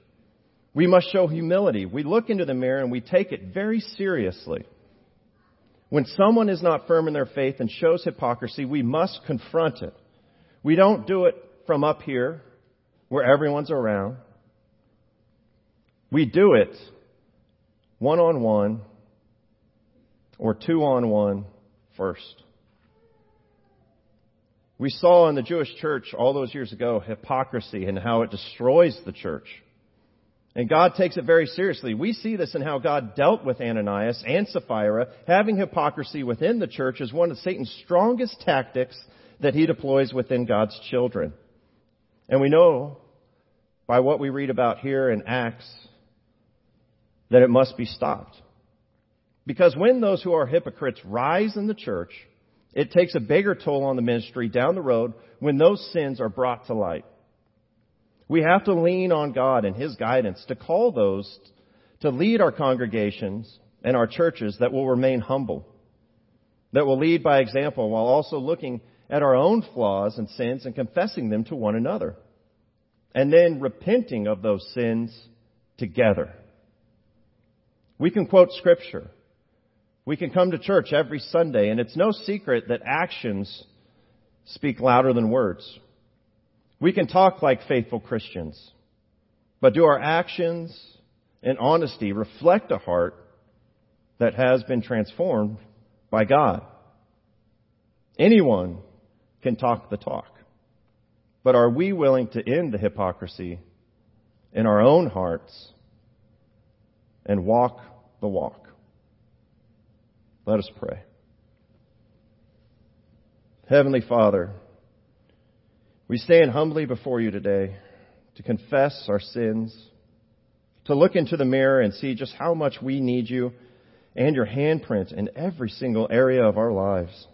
We 0.72 0.87
must 0.87 1.11
show 1.12 1.26
humility. 1.26 1.87
We 1.87 2.02
look 2.02 2.30
into 2.30 2.44
the 2.44 2.54
mirror 2.54 2.80
and 2.80 2.92
we 2.92 3.00
take 3.00 3.33
it 3.33 3.52
very 3.52 3.80
seriously. 3.80 4.64
When 5.88 6.04
someone 6.04 6.48
is 6.48 6.62
not 6.62 6.87
firm 6.87 7.09
in 7.09 7.14
their 7.14 7.26
faith 7.26 7.57
and 7.59 7.70
shows 7.70 8.04
hypocrisy, 8.04 8.64
we 8.64 8.83
must 8.83 9.20
confront 9.26 9.83
it. 9.83 9.94
We 10.62 10.76
don't 10.76 11.07
do 11.07 11.26
it 11.26 11.37
from 11.66 11.85
up 11.85 12.02
here 12.02 12.42
where 13.09 13.24
everyone's 13.24 13.70
around. 13.70 14.16
We 16.11 16.26
do 16.26 16.54
it 16.54 16.74
one 17.98 18.18
on 18.18 18.40
one 18.40 18.80
or 20.38 20.54
two 20.54 20.85
on 20.85 21.09
one 21.09 21.46
first. 21.96 22.43
We 24.78 24.90
saw 24.90 25.28
in 25.28 25.34
the 25.34 25.42
Jewish 25.42 25.74
church 25.76 26.14
all 26.16 26.34
those 26.34 26.52
years 26.52 26.72
ago 26.72 27.00
hypocrisy 27.00 27.87
and 27.87 27.98
how 27.98 28.22
it 28.22 28.30
destroys 28.30 28.98
the 29.04 29.12
church. 29.12 29.46
And 30.56 30.68
God 30.68 30.94
takes 30.96 31.16
it 31.16 31.24
very 31.24 31.46
seriously. 31.46 31.94
We 31.94 32.12
see 32.12 32.37
this 32.37 32.54
in 32.54 32.62
how 32.62 32.78
God 32.78 33.14
dealt 33.16 33.44
with 33.44 33.60
Ananias 33.60 34.22
and 34.26 34.46
Sapphira. 34.48 35.08
Having 35.26 35.56
hypocrisy 35.56 36.22
within 36.22 36.60
the 36.60 36.68
church 36.68 37.00
is 37.00 37.12
one 37.12 37.30
of 37.30 37.38
Satan's 37.38 37.74
strongest 37.84 38.40
tactics 38.40 38.96
that 39.40 39.54
he 39.54 39.66
deploys 39.66 40.12
within 40.12 40.44
God's 40.44 40.78
children. 40.90 41.32
And 42.28 42.40
we 42.40 42.48
know 42.48 42.98
by 43.87 44.00
what 44.00 44.20
we 44.20 44.30
read 44.30 44.50
about 44.50 44.78
here 44.78 45.10
in 45.10 45.24
Acts 45.26 45.68
that 47.30 47.42
it 47.42 47.50
must 47.50 47.76
be 47.76 47.84
stopped. 47.84 48.37
Because 49.46 49.76
when 49.76 50.00
those 50.00 50.22
who 50.22 50.32
are 50.32 50.46
hypocrites 50.46 51.00
rise 51.04 51.56
in 51.56 51.66
the 51.66 51.74
church, 51.74 52.12
it 52.74 52.90
takes 52.90 53.14
a 53.14 53.20
bigger 53.20 53.54
toll 53.54 53.84
on 53.84 53.96
the 53.96 54.02
ministry 54.02 54.48
down 54.48 54.74
the 54.74 54.82
road 54.82 55.14
when 55.38 55.56
those 55.56 55.90
sins 55.92 56.20
are 56.20 56.28
brought 56.28 56.66
to 56.66 56.74
light. 56.74 57.04
We 58.28 58.42
have 58.42 58.64
to 58.64 58.74
lean 58.74 59.12
on 59.12 59.32
God 59.32 59.64
and 59.64 59.76
His 59.76 59.94
guidance 59.96 60.44
to 60.48 60.56
call 60.56 60.92
those 60.92 61.38
to 62.00 62.10
lead 62.10 62.40
our 62.40 62.52
congregations 62.52 63.58
and 63.82 63.96
our 63.96 64.06
churches 64.06 64.56
that 64.60 64.72
will 64.72 64.88
remain 64.88 65.20
humble, 65.20 65.66
that 66.72 66.84
will 66.84 66.98
lead 66.98 67.22
by 67.22 67.38
example 67.38 67.88
while 67.90 68.04
also 68.04 68.38
looking 68.38 68.80
at 69.08 69.22
our 69.22 69.37
own 69.37 69.62
flaws 69.74 70.18
and 70.18 70.28
sins 70.30 70.66
and 70.66 70.74
confessing 70.74 71.30
them 71.30 71.44
to 71.44 71.54
one 71.54 71.76
another, 71.76 72.16
and 73.14 73.32
then 73.32 73.60
repenting 73.60 74.26
of 74.26 74.42
those 74.42 74.66
sins 74.74 75.16
together. 75.78 76.32
We 77.98 78.10
can 78.10 78.26
quote 78.26 78.50
scripture. 78.52 79.10
We 80.06 80.16
can 80.16 80.30
come 80.30 80.50
to 80.50 80.58
church 80.58 80.92
every 80.92 81.18
Sunday, 81.18 81.70
and 81.70 81.80
it's 81.80 81.96
no 81.96 82.12
secret 82.12 82.68
that 82.68 82.82
actions 82.84 83.64
speak 84.46 84.80
louder 84.80 85.12
than 85.14 85.30
words. 85.30 85.78
We 86.78 86.92
can 86.92 87.06
talk 87.06 87.42
like 87.42 87.66
faithful 87.66 88.00
Christians, 88.00 88.72
but 89.60 89.72
do 89.72 89.84
our 89.84 89.98
actions 89.98 90.78
and 91.42 91.58
honesty 91.58 92.12
reflect 92.12 92.70
a 92.70 92.78
heart 92.78 93.14
that 94.18 94.34
has 94.34 94.62
been 94.64 94.82
transformed 94.82 95.56
by 96.10 96.24
God? 96.24 96.62
Anyone 98.18 98.78
can 99.42 99.56
talk 99.56 99.88
the 99.88 99.96
talk, 99.96 100.30
but 101.42 101.54
are 101.54 101.70
we 101.70 101.92
willing 101.94 102.28
to 102.28 102.46
end 102.46 102.74
the 102.74 102.78
hypocrisy 102.78 103.58
in 104.52 104.66
our 104.66 104.82
own 104.82 105.06
hearts 105.06 105.68
and 107.24 107.46
walk 107.46 107.80
the 108.20 108.28
walk? 108.28 108.63
Let 110.46 110.59
us 110.59 110.70
pray. 110.78 111.02
Heavenly 113.68 114.02
Father, 114.07 114.50
we 116.07 116.18
stand 116.18 116.50
humbly 116.50 116.85
before 116.85 117.20
you 117.20 117.30
today 117.30 117.76
to 118.37 118.42
confess 118.42 119.07
our 119.09 119.20
sins, 119.20 119.74
to 120.85 120.94
look 120.94 121.16
into 121.16 121.38
the 121.38 121.46
mirror 121.46 121.80
and 121.80 121.94
see 121.94 122.14
just 122.14 122.35
how 122.35 122.52
much 122.52 122.76
we 122.83 123.00
need 123.00 123.30
you 123.30 123.52
and 124.14 124.37
your 124.37 124.46
handprint 124.46 125.12
in 125.12 125.30
every 125.35 125.70
single 125.70 126.07
area 126.11 126.44
of 126.44 126.59
our 126.59 126.72
lives. 126.72 127.26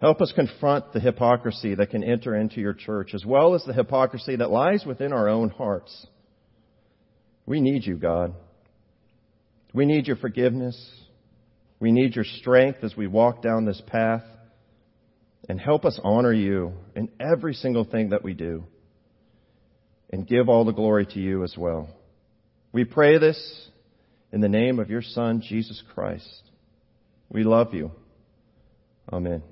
Help 0.00 0.20
us 0.20 0.32
confront 0.32 0.92
the 0.92 1.00
hypocrisy 1.00 1.74
that 1.74 1.90
can 1.90 2.04
enter 2.04 2.36
into 2.36 2.60
your 2.60 2.74
church, 2.74 3.14
as 3.14 3.24
well 3.24 3.54
as 3.54 3.64
the 3.64 3.72
hypocrisy 3.72 4.36
that 4.36 4.50
lies 4.50 4.84
within 4.86 5.12
our 5.12 5.28
own 5.28 5.50
hearts. 5.50 6.06
We 7.46 7.60
need 7.60 7.84
you, 7.84 7.96
God. 7.96 8.34
We 9.72 9.86
need 9.86 10.06
your 10.06 10.16
forgiveness. 10.16 11.03
We 11.84 11.92
need 11.92 12.16
your 12.16 12.24
strength 12.24 12.78
as 12.82 12.96
we 12.96 13.06
walk 13.06 13.42
down 13.42 13.66
this 13.66 13.82
path. 13.86 14.22
And 15.50 15.60
help 15.60 15.84
us 15.84 16.00
honor 16.02 16.32
you 16.32 16.72
in 16.96 17.10
every 17.20 17.52
single 17.52 17.84
thing 17.84 18.08
that 18.08 18.24
we 18.24 18.32
do. 18.32 18.64
And 20.08 20.26
give 20.26 20.48
all 20.48 20.64
the 20.64 20.72
glory 20.72 21.04
to 21.04 21.20
you 21.20 21.44
as 21.44 21.54
well. 21.58 21.90
We 22.72 22.86
pray 22.86 23.18
this 23.18 23.68
in 24.32 24.40
the 24.40 24.48
name 24.48 24.78
of 24.78 24.88
your 24.88 25.02
Son, 25.02 25.42
Jesus 25.46 25.82
Christ. 25.94 26.44
We 27.28 27.44
love 27.44 27.74
you. 27.74 27.90
Amen. 29.12 29.42